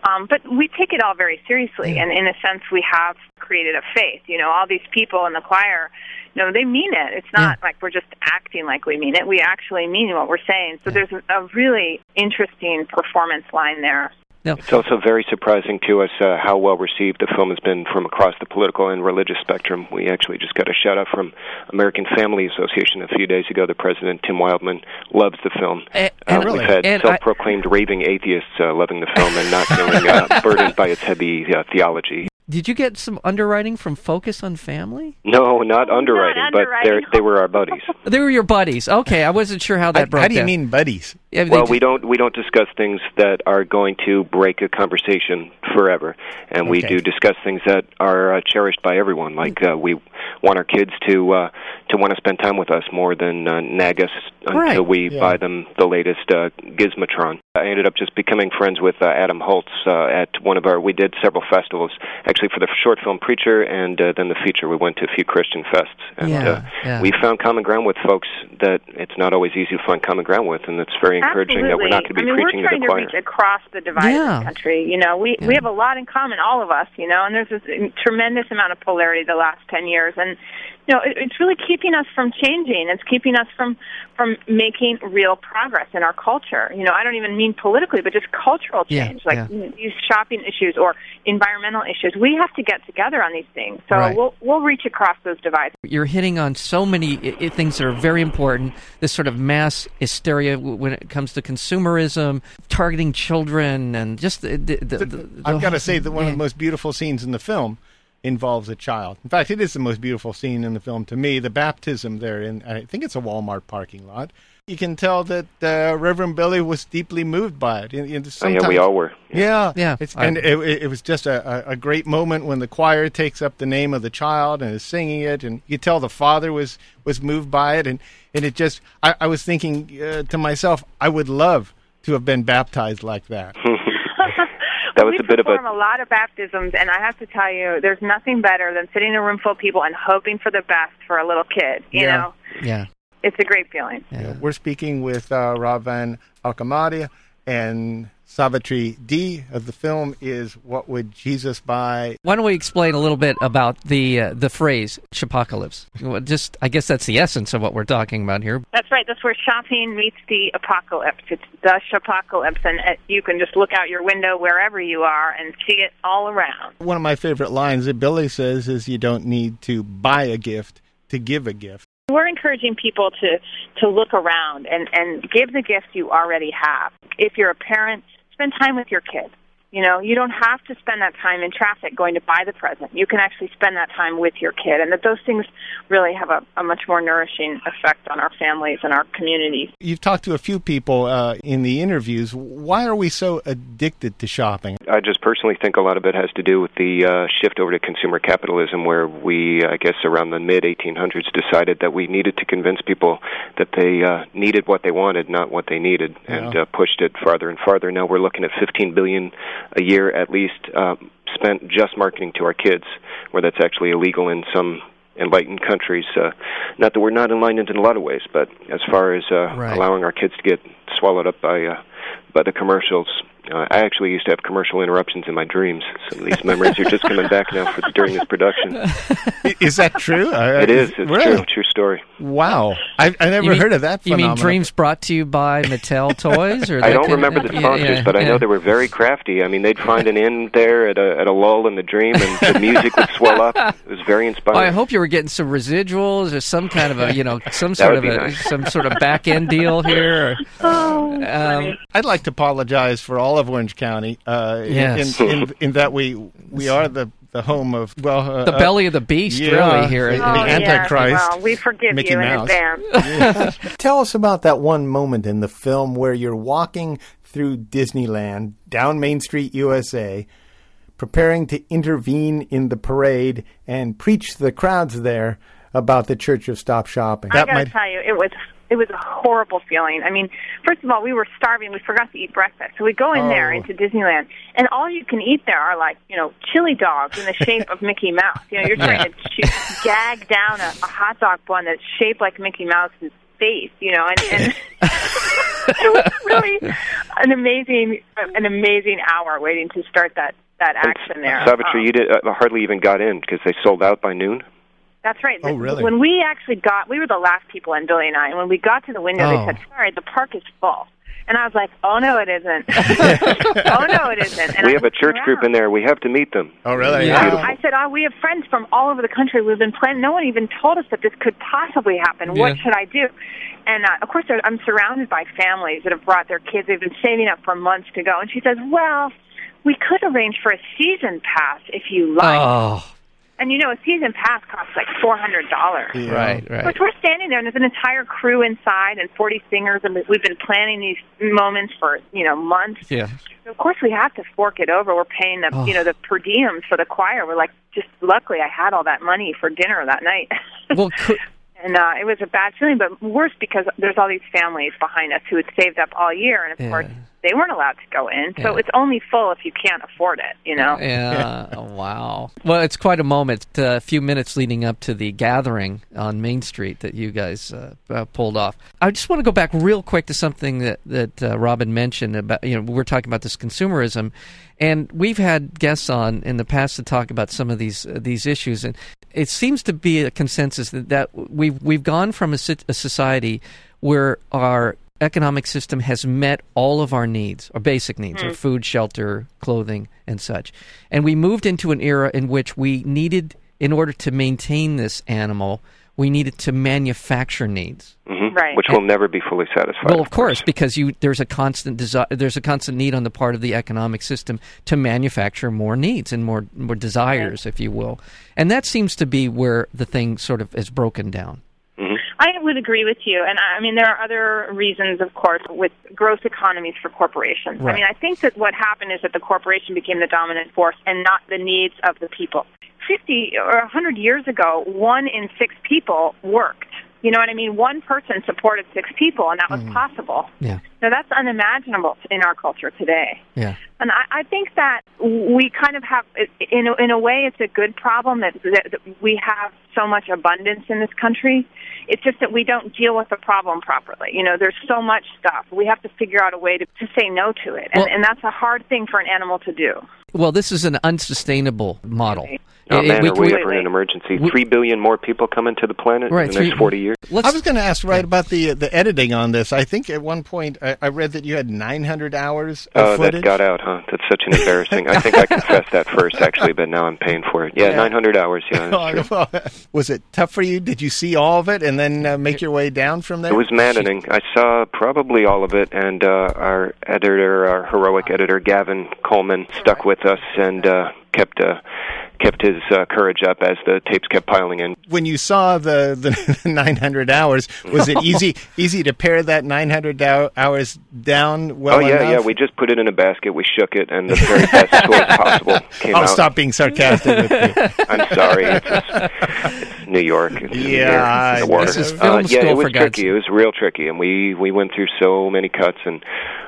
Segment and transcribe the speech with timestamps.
[0.03, 3.75] um, but we take it all very seriously, and in a sense, we have created
[3.75, 4.23] a faith.
[4.27, 5.91] You know, all these people in the choir.
[6.35, 7.15] You know, they mean it.
[7.15, 9.27] It's not like we're just acting like we mean it.
[9.27, 10.79] We actually mean what we're saying.
[10.85, 14.13] So there's a, a really interesting performance line there.
[14.45, 18.07] It's also very surprising to us uh, how well received the film has been from
[18.07, 19.87] across the political and religious spectrum.
[19.93, 21.33] We actually just got a shout out from
[21.71, 23.67] American Family Association a few days ago.
[23.67, 25.83] The president, Tim Wildmon, loves the film.
[25.93, 29.67] And- Uh, and- we've had and self-proclaimed raving atheists uh, loving the film and not
[29.77, 32.29] feeling uh, burdened by its heavy uh, theology.
[32.51, 35.19] Did you get some underwriting from Focus on Family?
[35.23, 36.91] No, not underwriting, but underwriting.
[36.91, 37.83] they're, they were our buddies.
[38.09, 38.89] They were your buddies.
[38.89, 40.47] Okay, I wasn't sure how that How, broke how do you down.
[40.47, 41.15] mean buddies?
[41.31, 44.69] Yeah, Well, ju- we don't we don't discuss things that are going to break a
[44.71, 46.17] conversation forever,
[46.51, 49.35] and we do discuss things that are uh, cherished by everyone.
[49.37, 50.01] Like uh, we
[50.43, 51.51] want our kids to uh,
[51.91, 54.11] to want to spend time with us more than uh, nag us
[54.47, 54.81] until Right.
[54.81, 55.21] we Yeah.
[55.21, 57.41] buy them the latest uh, Gizmotron.
[57.55, 60.81] I ended up just becoming friends with uh, Adam Holz uh, at one of our.
[60.81, 61.91] We did several festivals
[62.25, 64.69] actually for the short film Preacher, and uh, then the feature.
[64.69, 67.01] We went to a few Christian fests, and Yeah, uh, yeah.
[67.03, 68.29] we found common ground with folks
[68.61, 71.77] that it's not always easy to find common ground with, and it's very encouraging that
[71.77, 73.61] we're not going to be I mean, preaching we're trying to the to reach across
[73.73, 74.35] the divide Yeah.
[74.35, 74.85] in the country.
[74.89, 75.49] You know, we Yeah.
[75.49, 76.87] we have a lot in common, all of us.
[76.97, 77.63] You know, and there's this
[78.01, 80.37] tremendous amount of polarity the last ten years, and
[80.89, 82.89] you know, it, it's really keeping us from changing.
[82.91, 83.77] It's keeping us from
[84.17, 86.73] from making real progress in our culture.
[86.75, 89.47] You know, I don't even mean politically, but just cultural Yeah, change, like yeah.
[89.47, 92.17] Mm, these shopping issues or environmental issues.
[92.19, 93.81] We have to get together on these things.
[93.89, 94.17] So Right.
[94.17, 95.75] we'll we'll reach across those divides.
[95.83, 98.73] You're hitting on so many I- I- things that are very important.
[99.01, 104.57] This sort of mass hysteria when it comes to consumerism, targeting children, and just the.
[104.57, 107.33] the, the, the I've got to say that one of the most beautiful scenes in
[107.33, 107.79] the film
[108.23, 109.19] involves a child.
[109.23, 111.39] In fact, it is the most beautiful scene in the film to me.
[111.39, 114.33] The baptism there in I think it's a Walmart parking lot.
[114.67, 117.95] You can tell that uh, Reverend Billy was deeply moved by it.
[117.95, 119.15] In, in Oh, yeah, we all were.
[119.33, 122.59] Yeah, Yeah, It's, and it, it, it was just a, a, a great moment when
[122.59, 125.79] the choir takes up the name of the child and is singing it, and you
[125.79, 127.99] tell the father was was moved by it, and
[128.35, 131.73] and it just I, I was thinking uh, to myself, I would love
[132.03, 133.57] to have been baptized like that.
[134.99, 137.19] That was we a bit of a perform a lot of baptisms, and I have
[137.21, 139.95] to tell you, there's nothing better than sitting in a room full of people and
[139.95, 141.85] hoping for the best for a little kid.
[141.91, 142.17] You Yeah.
[142.17, 142.87] know, Yeah.
[143.23, 144.05] it's a great feeling.
[144.11, 144.35] yeah.
[144.41, 147.09] We're speaking with uh, Rob Van Alkamadia
[147.47, 149.45] and Savitri D.
[149.51, 153.37] Of the film is "What Would Jesus Buy?" Why don't we explain a little bit
[153.41, 155.87] about the uh, the phrase "apocalypse"?
[156.23, 158.63] Just, I guess that's the essence of what we're talking about here.
[158.73, 159.07] That's right.
[159.09, 161.25] That's where shopping meets the apocalypse.
[161.31, 165.33] It's the apocalypse, and uh, you can just look out your window wherever you are
[165.33, 166.75] and see it all around.
[166.79, 170.37] One of my favorite lines that Billy says is, "You don't need to buy a
[170.37, 173.39] gift to give a gift." We're encouraging people to
[173.81, 176.93] to look around and and give the gifts you already have.
[177.19, 178.05] If you're a parent,
[178.39, 179.35] spend time with your kids.
[179.71, 182.55] You know, you don't have to spend that time in traffic going to buy the
[182.55, 182.91] present.
[182.95, 185.45] You can actually spend that time with your kid, and that those things
[185.91, 189.69] really have a, a much more nourishing effect on our families and our communities.
[189.81, 192.35] You've talked to a few people uh, in the interviews.
[192.35, 194.79] Why are we so addicted to shopping?
[194.91, 197.61] I just personally think a lot of it has to do with the uh, shift
[197.61, 202.07] over to consumer capitalism, where we, I guess, around the mid 1800s, decided that we
[202.07, 203.19] needed to convince people
[203.59, 206.63] that they uh, needed what they wanted, not what they needed, and Yeah.
[206.63, 207.93] uh, pushed it farther and farther.
[207.93, 209.31] Now we're looking at 15 billion
[209.77, 212.85] a year at least um, spent just marketing to our kids,
[213.31, 214.81] where that's actually illegal in some
[215.21, 216.05] enlightened countries.
[216.17, 216.31] Uh,
[216.79, 219.55] not that we're not enlightened in a lot of ways, but as far as uh,
[219.57, 219.77] Right.
[219.77, 220.61] allowing our kids to get
[220.99, 221.83] swallowed up by uh,
[222.33, 223.09] by the commercials.
[223.51, 225.83] Uh, I actually used to have commercial interruptions in my dreams.
[226.11, 228.75] Some of these memories are just coming back now for, during this production.
[229.61, 230.31] Is that true?
[230.33, 230.91] Uh, It is.
[230.91, 231.37] It's really?
[231.37, 231.45] true.
[231.47, 232.03] True story.
[232.21, 234.03] Wow, I, I never mean- heard of that.
[234.03, 234.19] Before.
[234.19, 236.71] You mean dreams brought to you by Mattel Toys?
[236.71, 238.29] Or I don't remember the sponsors, yeah, but I yeah.
[238.29, 239.43] know they were very crafty.
[239.43, 242.17] I mean, they'd find an end there at a at a lull in the dream,
[242.17, 243.57] and the music would swell up.
[243.57, 244.57] It was very inspiring.
[244.59, 247.41] Well, I hope you were getting some residuals or some kind of a, you know,
[247.53, 248.45] some sort of a, nice.
[248.49, 250.37] some sort of back end deal here.
[250.61, 254.19] Oh, Um, I'd like to apologize for all of Orange County.
[254.27, 255.21] Uh, in- Yes.
[255.21, 256.15] in, in, in that we
[256.51, 259.51] we are the, the home of well uh, the belly of the beast, yeah.
[259.77, 260.17] really here.
[260.17, 260.61] The oh The yes.
[260.69, 263.59] Antichrist, Well, we forgive Mickey you in advance.
[263.79, 268.99] Tell us about that one moment in the film where you're walking through Disneyland down
[269.01, 270.27] Main Street, USA,
[270.97, 275.39] preparing to intervene in the parade and preach to the crowds there
[275.75, 277.31] about the Church of Stop Shopping.
[277.33, 278.31] I gotta tell you, it was
[278.71, 280.03] it was a horrible feeling.
[280.05, 280.29] I mean,
[280.67, 281.73] first of all, we were starving.
[281.73, 283.57] We forgot to eat breakfast, so we go in there Oh.
[283.57, 287.25] into Disneyland, and all you can eat there are like you know chili dogs in
[287.25, 288.41] the shape of Mickey Mouse.
[288.51, 289.49] You know, you're trying to chew,
[289.85, 293.71] gag down a, a hot dog bun that's shaped like Mickey Mouse's face.
[293.81, 296.59] You know, and, and it was really
[297.19, 298.01] an amazing
[298.35, 301.41] an amazing hour waiting to start that that action there.
[301.47, 304.43] Savitri, Um, you did, uh, hardly even got in because they sold out by noon.
[305.05, 305.39] That's right.
[305.45, 305.83] Oh, really?
[305.85, 308.49] When we actually got, we were the last people in Billy and I, and when
[308.49, 309.31] we got to the window, Oh.
[309.47, 310.87] they said, "Sorry, the park is full."
[311.29, 312.65] And I was like, "Oh no, it isn't.
[312.69, 315.71] oh no, it isn't." And we I have a looked church group in there.
[315.71, 316.51] We have to meet them.
[316.65, 317.07] Oh, really?
[317.07, 317.21] Yeah.
[317.21, 317.45] Beautiful.
[317.45, 319.41] I said, "Oh, we have friends from all over the country.
[319.43, 320.01] We've been planning.
[320.01, 322.35] No one even told us that this could possibly happen.
[322.35, 322.41] Yeah.
[322.41, 323.09] What should I do?"
[323.67, 326.67] And uh, of course, I'm surrounded by families that have brought their kids.
[326.67, 328.19] They've been saving up for months to go.
[328.21, 329.13] And she says, "Well,
[329.65, 332.85] we could arrange for a season pass if you like." Oh,
[333.41, 335.91] And you know, a season pass costs like four hundred dollars.
[335.95, 336.11] Yeah.
[336.13, 336.63] right, Of right.
[336.65, 340.23] course, we're standing there, and there's an entire crew inside, and 40 singers, and we've
[340.23, 342.91] been planning these moments for you know months.
[342.91, 343.07] Yeah.
[343.45, 344.93] So of course, we have to fork it over.
[344.95, 345.67] We're paying the Oh.
[345.67, 347.27] you know the per diems for the choir.
[347.27, 350.29] We're like, just luckily, I had all that money for dinner that night.
[350.77, 351.17] Well, could,
[351.65, 355.13] and uh, it was a bad feeling, but worse because there's all these families behind
[355.15, 356.69] us who had saved up all year, and of Yeah.
[356.69, 356.87] course,
[357.23, 358.33] they weren't allowed to go in.
[358.43, 358.59] So Yeah.
[358.61, 360.77] it's only full if you can't afford it, you know?
[360.81, 361.47] Yeah.
[361.59, 362.31] Oh, wow.
[362.45, 363.47] Well, it's quite a moment.
[363.59, 367.53] uh, A few minutes leading up to the gathering on Main Street that you guys
[367.53, 368.57] uh, uh, pulled off.
[368.81, 372.15] I just want to go back real quick to something that that uh, Robin mentioned
[372.17, 372.45] about.
[372.45, 374.13] You know, we're talking about this consumerism,
[374.61, 377.99] and we've had guests on in the past to talk about some of these uh,
[378.01, 378.77] these issues, and
[379.13, 383.41] it seems to be a consensus that, that we've we've gone from a, a society
[383.81, 388.65] where our economic system has met all of our needs, our basic needs, our food,
[388.65, 390.53] shelter, clothing, and such.
[390.91, 395.03] And we moved into an era in which we needed, in order to maintain this
[395.07, 395.61] animal,
[395.97, 397.97] we needed to manufacture needs.
[398.07, 398.57] hmm Right.
[398.57, 399.91] Which will never be fully satisfied.
[399.91, 403.11] Well, of course, because you there's a constant desire, there's a constant need on the
[403.11, 407.73] part of the economic system to manufacture more needs and more more desires, if you
[407.73, 407.99] will,
[408.37, 411.43] and that seems to be where the thing sort of is broken down.
[412.19, 413.25] I would agree with you.
[413.27, 417.61] And I mean, there are other reasons, of course, with gross economies for corporations.
[417.61, 417.73] Right.
[417.73, 420.77] I mean, I think that what happened is that the corporation became the dominant force
[420.87, 422.45] and not the needs of the people.
[422.89, 426.68] 50 or 100 years ago, one in six people worked.
[427.03, 427.57] You know what I mean?
[427.57, 429.73] One person supported six people, and that was mm-hmm.
[429.73, 430.29] possible.
[430.41, 433.21] Yeah, Now, that's unimaginable in our culture today.
[433.37, 436.05] yeah, And I, I think that we kind of have,
[436.51, 440.09] in a, in a way, it's a good problem that, that, we have so much
[440.09, 441.47] abundance in this country.
[441.87, 444.11] It's just that we don't deal with the problem properly.
[444.13, 445.47] You know, there's so much stuff.
[445.53, 447.69] We have to figure out a way to, to say no to it.
[447.73, 449.75] And, Well- and that's a hard thing for an animal to do.
[450.13, 452.27] Well, this is an unsustainable model.
[452.71, 454.19] Oh It- it- man, we- are we we- ever in an emergency?
[454.19, 456.97] we- Three billion more people coming to the planet Right, in the next forty years.
[457.11, 459.53] let's- I was going to ask right about the the editing on this.
[459.53, 462.97] I think at one point I, I read that you had 900 hours of Oh,
[462.97, 463.23] footage.
[463.23, 463.81] that got out, huh?
[463.91, 464.89] That's such an embarrassing.
[464.89, 467.55] I think I confessed that first, actually, but now I'm paying for it.
[467.57, 467.77] Yeah, Yeah.
[467.77, 468.45] 900 hours.
[468.51, 469.41] Yeah, that's true.
[469.73, 470.61] was it tough for you?
[470.61, 473.33] Did you see all of it and then uh, make your way down from there?
[473.33, 474.05] It was maddening.
[474.11, 479.47] I saw probably all of it, and uh, our editor, our heroic editor, Gavin Coleman,
[479.61, 481.61] stuck with us and uh, kept uh,
[482.21, 484.75] kept his uh, courage up as the tapes kept piling in.
[484.89, 486.13] when you saw the, the
[486.49, 491.81] 900 hours, was it easy easy to pare that 900 hou- hours down well oh
[491.81, 492.11] yeah, enough?
[492.11, 492.21] yeah.
[492.21, 493.33] We just put it in a basket.
[493.35, 496.09] We shook it, and the very best score possible came I'll out.
[496.09, 497.85] stop being sarcastic with you.
[497.89, 498.45] I'm sorry.
[498.47, 500.33] It's, just, it's New York.
[500.53, 501.67] Yeah, there, I in the water.
[501.67, 503.09] This is uh, film yeah, school, it was for God's tricky.
[503.09, 506.05] It was real tricky, and we we went through so many cuts and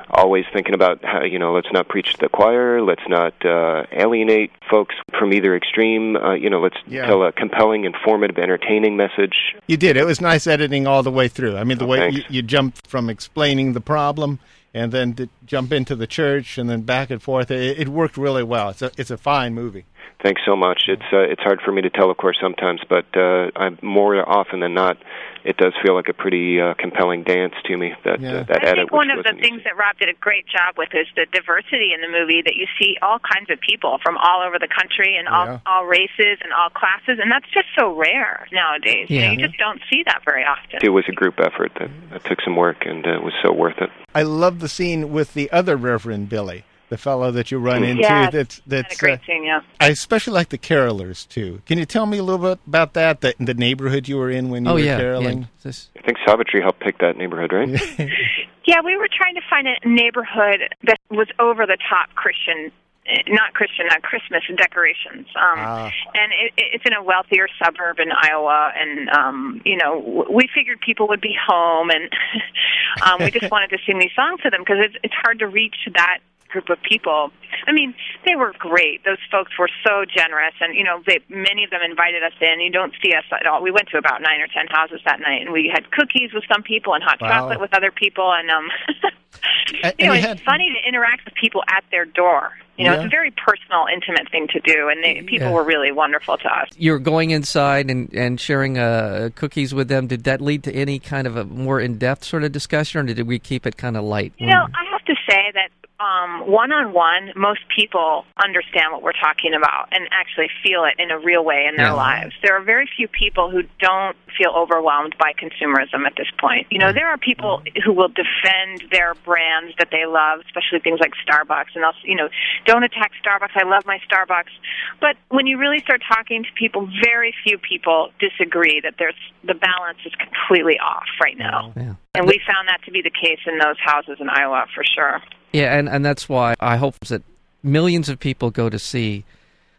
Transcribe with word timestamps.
always 0.09 0.43
thinking 0.53 0.73
about 0.73 1.03
how 1.03 1.23
you 1.23 1.39
know 1.39 1.53
let's 1.53 1.71
not 1.71 1.87
preach 1.87 2.13
to 2.13 2.17
the 2.19 2.29
choir, 2.29 2.81
let's 2.81 3.07
not 3.07 3.33
uh, 3.45 3.83
alienate 3.91 4.51
folks 4.69 4.95
from 5.17 5.33
either 5.33 5.55
extreme. 5.55 6.15
Uh, 6.15 6.33
you 6.33 6.49
know, 6.49 6.59
let's 6.61 6.77
Yeah. 6.87 7.05
tell 7.05 7.23
a 7.23 7.31
compelling, 7.31 7.85
informative, 7.85 8.37
entertaining 8.37 8.97
message. 8.97 9.35
You 9.67 9.77
did. 9.77 9.97
It 9.97 10.05
was 10.05 10.21
nice 10.21 10.47
editing 10.47 10.87
all 10.87 11.03
the 11.03 11.11
way 11.11 11.27
through. 11.27 11.57
I 11.57 11.63
mean, 11.63 11.77
the 11.77 11.85
Oh, 11.85 11.87
way 11.87 12.09
you, 12.09 12.23
you 12.29 12.41
jumped 12.41 12.87
from 12.87 13.09
explaining 13.09 13.73
the 13.73 13.81
problem 13.81 14.39
and 14.73 14.91
then 14.91 15.13
to 15.13 15.27
jump 15.45 15.73
into 15.73 15.95
the 15.95 16.07
church 16.07 16.57
and 16.57 16.69
then 16.69 16.81
back 16.81 17.09
and 17.09 17.21
forth. 17.21 17.51
It, 17.51 17.79
it 17.79 17.89
worked 17.89 18.17
really 18.17 18.43
well. 18.43 18.69
It's 18.69 18.81
a 18.81 18.91
it's 18.97 19.11
a 19.11 19.17
fine 19.17 19.53
movie. 19.53 19.85
Thanks 20.23 20.41
so 20.45 20.55
much. 20.55 20.83
It's 20.87 21.01
uh, 21.11 21.17
it's 21.19 21.41
hard 21.41 21.61
for 21.65 21.71
me 21.71 21.81
to 21.81 21.89
tell, 21.89 22.11
of 22.11 22.17
course, 22.17 22.37
sometimes, 22.39 22.81
but 22.87 23.05
uh, 23.17 23.49
I'm 23.55 23.79
more 23.81 24.13
often 24.21 24.59
than 24.59 24.75
not, 24.75 24.97
it 25.43 25.57
does 25.57 25.73
feel 25.83 25.95
like 25.95 26.09
a 26.09 26.13
pretty 26.13 26.61
uh, 26.61 26.75
compelling 26.77 27.23
dance 27.23 27.55
to 27.65 27.75
me. 27.75 27.93
That 28.05 28.21
Yeah. 28.21 28.29
uh, 28.29 28.43
that 28.43 28.63
I 28.63 28.69
edit, 28.69 28.75
think 28.75 28.91
one 28.91 29.09
of 29.09 29.17
the 29.23 29.33
wasn't 29.33 29.41
things 29.41 29.63
that 29.63 29.75
Rob 29.75 29.97
did 29.97 30.09
a 30.09 30.13
great 30.13 30.45
job 30.45 30.77
with 30.77 30.89
is 30.93 31.07
the 31.15 31.25
diversity 31.33 31.89
in 31.95 32.01
the 32.01 32.07
movie 32.07 32.43
that 32.45 32.55
you 32.55 32.67
see 32.79 32.97
all 33.01 33.17
kinds 33.17 33.49
of 33.49 33.59
people 33.61 33.97
from 34.03 34.15
all 34.17 34.43
over 34.45 34.59
the 34.59 34.67
country 34.69 35.17
and 35.17 35.27
all 35.27 35.45
Yeah. 35.45 35.59
all 35.65 35.85
races 35.87 36.37
and 36.43 36.53
all 36.53 36.69
classes 36.69 37.17
and 37.19 37.31
that's 37.31 37.49
just 37.51 37.67
so 37.77 37.89
rare 37.95 38.45
nowadays. 38.51 39.09
You, 39.09 39.21
know, 39.21 39.31
you 39.31 39.37
just 39.47 39.57
don't 39.57 39.81
see 39.91 40.03
that 40.05 40.21
very 40.23 40.43
often. 40.45 40.81
It 40.83 40.89
was 40.89 41.05
a 41.09 41.13
group 41.13 41.39
effort 41.39 41.71
that, 41.79 41.89
that 42.11 42.23
took 42.25 42.41
some 42.45 42.55
work 42.55 42.85
and 42.85 43.01
uh, 43.07 43.19
was 43.23 43.33
so 43.41 43.51
worth 43.51 43.79
it. 43.81 43.89
I 44.13 44.21
love 44.21 44.59
the 44.59 44.69
scene 44.69 45.11
with 45.11 45.33
the 45.33 45.49
other 45.51 45.75
Reverend 45.75 46.29
Billy, 46.29 46.63
the 46.91 46.97
fellow 46.97 47.31
that 47.31 47.49
you 47.49 47.57
run 47.57 47.83
into. 47.83 48.03
Yeah, 48.03 48.29
that's 48.29 48.57
Had 48.57 48.63
that's. 48.67 48.95
a 48.95 48.99
great 48.99 49.19
uh, 49.21 49.25
scene, 49.25 49.43
yeah. 49.45 49.61
I 49.79 49.87
especially 49.87 50.33
like 50.33 50.49
the 50.49 50.57
carolers 50.59 51.27
too. 51.27 51.61
Can 51.65 51.79
you 51.79 51.85
tell 51.85 52.05
me 52.05 52.17
a 52.19 52.23
little 52.23 52.45
bit 52.53 52.59
about 52.67 52.93
that? 52.93 53.21
The, 53.21 53.33
the 53.39 53.53
neighborhood 53.55 54.07
you 54.09 54.17
were 54.17 54.29
in 54.29 54.49
when 54.49 54.65
you 54.65 54.71
oh 54.71 54.73
were 54.75 54.79
yeah, 54.81 54.97
caroling. 54.99 55.39
yeah. 55.39 55.45
This- 55.63 55.89
I 55.97 56.01
think 56.03 56.17
Savitri 56.27 56.61
helped 56.61 56.81
pick 56.81 56.99
that 56.99 57.17
neighborhood, 57.17 57.51
right? 57.53 58.09
Yeah, 58.63 58.81
we 58.85 58.95
were 58.95 59.09
trying 59.11 59.33
to 59.35 59.41
find 59.49 59.67
a 59.67 59.75
neighborhood 59.89 60.61
that 60.83 60.97
was 61.09 61.27
over 61.39 61.65
the 61.65 61.77
top 61.89 62.13
Christian, 62.13 62.71
not 63.27 63.53
Christian, 63.53 63.87
not 63.87 64.03
Christmas 64.03 64.43
decorations. 64.55 65.25
Um, 65.35 65.57
Ah. 65.57 65.91
And 66.13 66.31
it, 66.31 66.53
it's 66.57 66.83
in 66.85 66.93
a 66.93 67.01
wealthier 67.01 67.47
suburb 67.61 67.97
in 67.99 68.09
Iowa, 68.11 68.71
and 68.79 69.09
um, 69.09 69.61
you 69.65 69.77
know, 69.77 70.25
we 70.29 70.47
figured 70.53 70.79
people 70.79 71.07
would 71.07 71.21
be 71.21 71.35
home, 71.35 71.89
and 71.89 72.07
um, 73.03 73.17
we 73.19 73.31
just 73.31 73.51
wanted 73.55 73.71
to 73.71 73.79
sing 73.85 73.97
these 73.97 74.13
songs 74.15 74.39
to 74.43 74.51
them 74.51 74.61
because 74.61 74.77
it's, 74.79 74.95
it's 75.03 75.13
hard 75.23 75.39
to 75.39 75.47
reach 75.47 75.75
that 75.95 76.19
group 76.51 76.69
of 76.69 76.77
people. 76.83 77.31
I 77.67 77.71
mean, 77.71 77.93
they 78.25 78.35
were 78.35 78.53
great. 78.59 79.03
Those 79.05 79.17
folks 79.31 79.51
were 79.57 79.69
so 79.85 80.03
generous, 80.05 80.53
and 80.61 80.75
you 80.77 80.83
know, 80.83 81.01
they 81.07 81.19
many 81.29 81.63
of 81.63 81.69
them 81.69 81.81
invited 81.83 82.23
us 82.23 82.33
in. 82.41 82.59
You 82.59 82.71
don't 82.71 82.93
see 83.03 83.13
us 83.13 83.23
at 83.31 83.45
all. 83.47 83.61
We 83.61 83.71
went 83.71 83.89
to 83.89 83.97
about 83.97 84.21
nine 84.21 84.39
or 84.41 84.47
ten 84.47 84.67
houses 84.69 85.01
that 85.05 85.19
night, 85.19 85.41
and 85.41 85.51
we 85.51 85.71
had 85.73 85.89
cookies 85.91 86.31
with 86.33 86.43
some 86.51 86.63
people 86.63 86.93
and 86.93 87.03
hot 87.03 87.21
Wow. 87.21 87.29
chocolate 87.29 87.59
with 87.61 87.73
other 87.73 87.91
people, 87.91 88.31
and 88.33 88.49
um, 88.51 88.67
And- 89.83 89.93
you 89.99 90.05
know, 90.05 90.11
and 90.13 90.21
you 90.23 90.29
it's 90.29 90.39
had- 90.39 90.41
funny 90.41 90.71
to 90.71 90.87
interact 90.87 91.25
with 91.25 91.33
people 91.35 91.63
at 91.67 91.83
their 91.91 92.05
door. 92.05 92.51
You 92.77 92.85
know, 92.85 92.93
Yeah. 92.93 92.97
it's 92.99 93.05
a 93.05 93.09
very 93.09 93.31
personal, 93.31 93.85
intimate 93.93 94.29
thing 94.31 94.47
to 94.49 94.59
do, 94.61 94.89
and 94.89 95.03
they, 95.03 95.21
people 95.21 95.47
Yeah. 95.49 95.53
were 95.53 95.63
really 95.63 95.91
wonderful 95.91 96.37
to 96.37 96.47
us. 96.47 96.67
You're 96.77 96.99
going 96.99 97.29
inside 97.31 97.91
and, 97.91 98.11
and 98.13 98.39
sharing 98.39 98.77
uh, 98.79 99.29
cookies 99.35 99.73
with 99.73 99.87
them. 99.87 100.07
Did 100.07 100.23
that 100.23 100.41
lead 100.41 100.63
to 100.63 100.73
any 100.73 100.97
kind 100.99 101.27
of 101.27 101.35
a 101.37 101.43
more 101.45 101.79
in 101.79 101.97
depth 101.97 102.23
sort 102.23 102.43
of 102.43 102.51
discussion, 102.51 103.01
or 103.01 103.13
did 103.13 103.27
we 103.27 103.37
keep 103.39 103.65
it 103.67 103.77
kind 103.77 103.95
of 103.97 104.03
light? 104.03 104.33
You 104.37 104.47
know, 104.47 104.65
I 104.73 104.91
have 104.91 105.05
to 105.05 105.15
say 105.29 105.51
that 105.53 105.69
um, 106.01 106.49
one-on-one, 106.49 107.33
most 107.35 107.61
people 107.75 108.25
understand 108.43 108.91
what 108.91 109.03
we're 109.03 109.13
talking 109.13 109.53
about 109.53 109.87
and 109.91 110.07
actually 110.11 110.49
feel 110.63 110.83
it 110.83 110.95
in 110.97 111.11
a 111.11 111.19
real 111.19 111.43
way 111.43 111.67
in 111.69 111.75
their 111.75 111.87
Yeah. 111.87 111.93
lives. 111.93 112.33
There 112.41 112.55
are 112.57 112.61
very 112.61 112.87
few 112.87 113.07
people 113.07 113.51
who 113.51 113.63
don't 113.79 114.17
feel 114.35 114.49
overwhelmed 114.51 115.15
by 115.19 115.33
consumerism 115.33 116.07
at 116.07 116.15
this 116.15 116.29
point. 116.39 116.65
You 116.71 116.79
know, 116.79 116.91
there 116.91 117.07
are 117.07 117.17
people 117.17 117.61
who 117.83 117.91
will 117.93 118.07
defend 118.07 118.89
their 118.89 119.13
brands 119.13 119.75
that 119.77 119.89
they 119.91 120.05
love, 120.05 120.39
especially 120.45 120.79
things 120.79 120.99
like 120.99 121.13
Starbucks, 121.27 121.75
and 121.75 121.83
they'll, 121.83 121.93
you 122.03 122.15
know, 122.15 122.29
don't 122.65 122.83
attack 122.83 123.11
Starbucks. 123.23 123.55
I 123.55 123.67
love 123.67 123.85
my 123.85 123.99
Starbucks. 124.09 124.51
But 124.99 125.17
when 125.29 125.45
you 125.45 125.59
really 125.59 125.79
start 125.79 126.01
talking 126.07 126.43
to 126.43 126.49
people, 126.53 126.89
very 127.03 127.33
few 127.43 127.59
people 127.59 128.09
disagree 128.19 128.79
that 128.79 128.95
there's 128.97 129.15
the 129.43 129.53
balance 129.53 129.99
is 130.05 130.13
completely 130.15 130.79
off 130.79 131.07
right 131.21 131.37
now. 131.37 131.73
Yeah. 131.75 131.93
And 132.15 132.25
we 132.25 132.41
found 132.47 132.67
that 132.69 132.81
to 132.85 132.91
be 132.91 133.01
the 133.01 133.11
case 133.11 133.39
in 133.45 133.59
those 133.59 133.77
houses 133.79 134.17
in 134.19 134.29
Iowa 134.29 134.65
for 134.73 134.83
sure. 134.83 135.21
Yeah, 135.51 135.77
and, 135.77 135.89
and 135.89 136.03
that's 136.05 136.29
why 136.29 136.55
I 136.59 136.77
hope 136.77 136.99
that 137.07 137.23
millions 137.63 138.09
of 138.09 138.19
people 138.19 138.51
go 138.51 138.69
to 138.69 138.79
see 138.79 139.25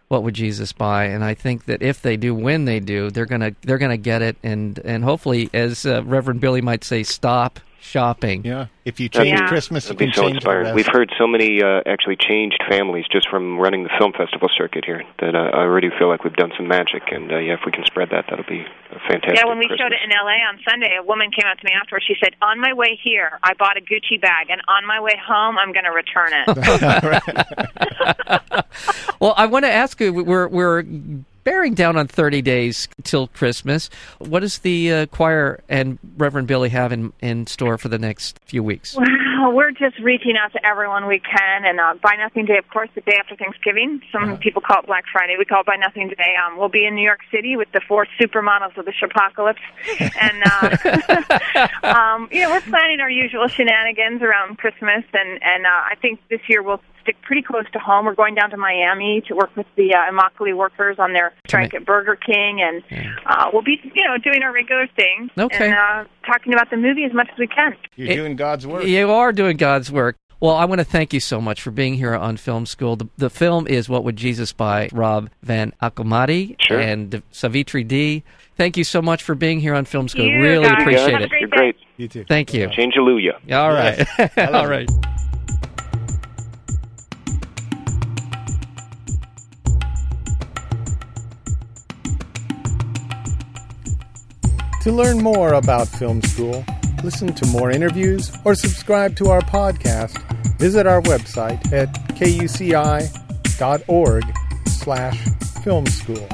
what 0.08 0.22
would 0.22 0.34
Jesus 0.34 0.72
buy, 0.72 1.04
and 1.04 1.24
I 1.24 1.32
think 1.32 1.64
that 1.64 1.80
if 1.80 2.02
they 2.02 2.18
do, 2.18 2.34
when 2.34 2.66
they 2.66 2.80
do, 2.80 3.10
they're 3.10 3.24
gonna 3.24 3.54
they're 3.62 3.78
gonna 3.78 3.96
get 3.96 4.20
it, 4.20 4.36
and 4.42 4.78
and 4.84 5.04
hopefully, 5.04 5.48
as 5.54 5.86
uh, 5.86 6.02
Reverend 6.04 6.40
Billy 6.40 6.60
might 6.60 6.84
say, 6.84 7.02
stop, 7.02 7.60
shopping. 7.82 8.44
Yeah. 8.44 8.66
If 8.84 8.98
you 9.00 9.08
change 9.08 9.38
Yeah. 9.38 9.48
Christmas, 9.48 9.84
you 9.84 9.94
That'd 9.94 9.98
be 9.98 10.04
can 10.06 10.14
so 10.14 10.22
change 10.30 10.44
the 10.44 10.50
rest. 10.50 10.74
We've 10.74 10.86
heard 10.86 11.12
so 11.18 11.26
many 11.26 11.62
uh, 11.62 11.82
actually 11.86 12.16
changed 12.16 12.62
families 12.68 13.04
just 13.10 13.28
from 13.28 13.58
running 13.58 13.82
the 13.84 13.90
film 13.98 14.12
festival 14.12 14.48
circuit 14.56 14.84
here 14.84 15.02
that 15.20 15.34
uh, 15.34 15.50
I 15.54 15.60
already 15.62 15.90
feel 15.98 16.08
like 16.08 16.24
we've 16.24 16.34
done 16.36 16.52
some 16.56 16.66
magic. 16.68 17.02
And 17.12 17.30
uh, 17.30 17.38
yeah, 17.38 17.54
if 17.54 17.60
we 17.66 17.72
can 17.72 17.84
spread 17.84 18.10
that, 18.10 18.26
that'll 18.30 18.44
be 18.48 18.60
a 18.90 18.98
fantastic. 19.08 19.36
Yeah, 19.36 19.46
when 19.46 19.58
we 19.58 19.66
Christmas. 19.66 19.80
showed 19.80 19.92
it 19.92 20.00
in 20.04 20.10
LA 20.10 20.38
on 20.48 20.58
Sunday, 20.68 20.96
a 20.98 21.02
woman 21.02 21.30
came 21.30 21.46
up 21.50 21.58
to 21.58 21.64
me 21.64 21.72
afterwards. 21.78 22.04
She 22.06 22.14
said, 22.22 22.34
"On 22.40 22.58
my 22.60 22.72
way 22.72 22.98
here, 23.02 23.38
I 23.42 23.54
bought 23.54 23.76
a 23.76 23.80
Gucci 23.80 24.20
bag, 24.20 24.48
and 24.50 24.60
on 24.68 24.86
my 24.86 25.00
way 25.00 25.14
home, 25.24 25.58
I'm 25.58 25.72
going 25.72 25.84
to 25.84 25.90
return 25.92 26.30
it." 26.32 26.46
Well, 29.20 29.34
I 29.36 29.46
want 29.46 29.64
to 29.64 29.70
ask 29.70 30.00
you. 30.00 30.12
We're 30.12 30.48
we're 30.48 30.82
bearing 31.44 31.74
down 31.74 31.96
on 31.96 32.06
30 32.06 32.42
days 32.42 32.88
till 33.02 33.28
Christmas. 33.28 33.90
What 34.18 34.40
does 34.40 34.58
the 34.58 34.92
uh, 34.92 35.06
choir 35.06 35.62
and 35.68 35.98
Reverend 36.16 36.48
Billy 36.48 36.68
have 36.70 36.92
in 36.92 37.12
in 37.20 37.46
store 37.46 37.78
for 37.78 37.88
the 37.88 37.98
next 37.98 38.38
few 38.44 38.62
weeks? 38.62 38.96
Well, 38.96 39.06
we're 39.52 39.72
just 39.72 39.98
reaching 40.00 40.34
out 40.42 40.52
to 40.52 40.64
everyone 40.64 41.06
we 41.06 41.20
can, 41.20 41.64
and 41.64 41.80
uh, 41.80 41.94
Buy 42.02 42.16
Nothing 42.18 42.46
Day, 42.46 42.58
of 42.58 42.68
course, 42.68 42.90
the 42.94 43.00
day 43.00 43.16
after 43.18 43.36
Thanksgiving. 43.36 44.00
Some 44.12 44.38
people 44.38 44.62
call 44.62 44.80
it 44.80 44.86
Black 44.86 45.04
Friday. 45.10 45.34
We 45.38 45.44
call 45.44 45.60
it 45.60 45.66
Buy 45.66 45.76
Nothing 45.76 46.08
Day. 46.08 46.34
Um, 46.44 46.58
we'll 46.58 46.68
be 46.68 46.86
in 46.86 46.94
New 46.94 47.04
York 47.04 47.20
City 47.30 47.56
with 47.56 47.68
the 47.72 47.80
four 47.86 48.06
supermodels 48.20 48.76
of 48.76 48.84
the 48.84 48.92
Shopocalypse, 48.92 49.62
and 50.20 50.42
uh, 50.46 51.68
um, 51.86 52.28
you 52.30 52.40
know 52.40 52.50
we're 52.50 52.60
planning 52.60 53.00
our 53.00 53.10
usual 53.10 53.48
shenanigans 53.48 54.22
around 54.22 54.58
Christmas, 54.58 55.04
and 55.12 55.42
and 55.42 55.66
uh, 55.66 55.90
I 55.90 55.94
think 56.00 56.20
this 56.28 56.40
year 56.48 56.62
we'll 56.62 56.80
stick 57.02 57.16
pretty 57.22 57.42
close 57.42 57.64
to 57.72 57.78
home. 57.78 58.06
We're 58.06 58.14
going 58.14 58.34
down 58.34 58.50
to 58.50 58.56
Miami 58.56 59.22
to 59.28 59.34
work 59.34 59.54
with 59.56 59.66
the 59.76 59.94
uh, 59.94 60.10
Immokalee 60.12 60.56
workers 60.56 60.96
on 60.98 61.12
their 61.12 61.32
strike 61.46 61.74
at 61.74 61.84
Burger 61.84 62.16
King, 62.16 62.60
and 62.62 62.82
uh, 63.26 63.50
we'll 63.52 63.62
be 63.62 63.78
you 63.94 64.04
know 64.04 64.16
doing 64.18 64.42
our 64.42 64.52
regular 64.52 64.86
thing, 64.96 65.30
Okay. 65.38 65.66
and 65.70 65.74
uh, 65.74 66.04
talking 66.26 66.52
about 66.54 66.70
the 66.70 66.76
movie 66.76 67.04
as 67.04 67.12
much 67.12 67.28
as 67.32 67.38
we 67.38 67.46
can. 67.46 67.76
You're 67.96 68.10
It- 68.10 68.16
doing 68.16 68.36
God's 68.36 68.66
work. 68.66 68.84
You 68.84 69.10
are 69.12 69.32
doing 69.32 69.56
God's 69.56 69.90
work. 69.92 70.16
Well, 70.40 70.56
I 70.56 70.64
want 70.64 70.80
to 70.80 70.84
thank 70.84 71.12
you 71.12 71.20
so 71.20 71.40
much 71.40 71.62
for 71.62 71.70
being 71.70 71.94
here 71.94 72.16
on 72.16 72.36
Film 72.36 72.66
School. 72.66 72.96
The, 72.96 73.08
the 73.16 73.30
film 73.30 73.68
is 73.68 73.88
What 73.88 74.02
Would 74.02 74.16
Jesus 74.16 74.52
by 74.52 74.88
Rob 74.92 75.30
Van 75.44 75.72
Akomati 75.80 76.56
Sure. 76.60 76.80
and 76.80 77.22
Savitri 77.30 77.84
D. 77.84 78.24
Thank 78.56 78.76
you 78.76 78.82
so 78.82 79.00
much 79.00 79.22
for 79.22 79.36
being 79.36 79.60
here 79.60 79.72
on 79.72 79.84
Film 79.84 80.08
School. 80.08 80.26
You 80.26 80.40
really 80.42 80.64
guys. 80.64 80.80
appreciate 80.82 81.20
it. 81.20 81.30
You're 81.38 81.48
great. 81.48 81.76
You 81.96 82.08
too. 82.08 82.24
Thank 82.28 82.52
you. 82.54 82.68
Change 82.72 82.94
hallelujah. 82.94 83.38
All 83.52 83.70
right. 83.72 83.98
Yes. 84.18 84.32
I 84.36 84.44
love 84.46 84.54
All 84.56 84.64
it. 84.64 84.68
right. 84.90 84.90
To 94.82 94.90
learn 94.90 95.18
more 95.18 95.54
about 95.54 95.86
film 95.86 96.20
school, 96.22 96.64
listen 97.04 97.32
to 97.34 97.46
more 97.46 97.70
interviews, 97.70 98.32
or 98.44 98.56
subscribe 98.56 99.14
to 99.16 99.30
our 99.30 99.40
podcast, 99.40 100.20
visit 100.58 100.88
our 100.88 101.00
website 101.02 101.72
at 101.72 101.94
kuci.org 102.16 103.04
slash 104.66 105.24
film 105.62 105.86
school. 105.86 106.28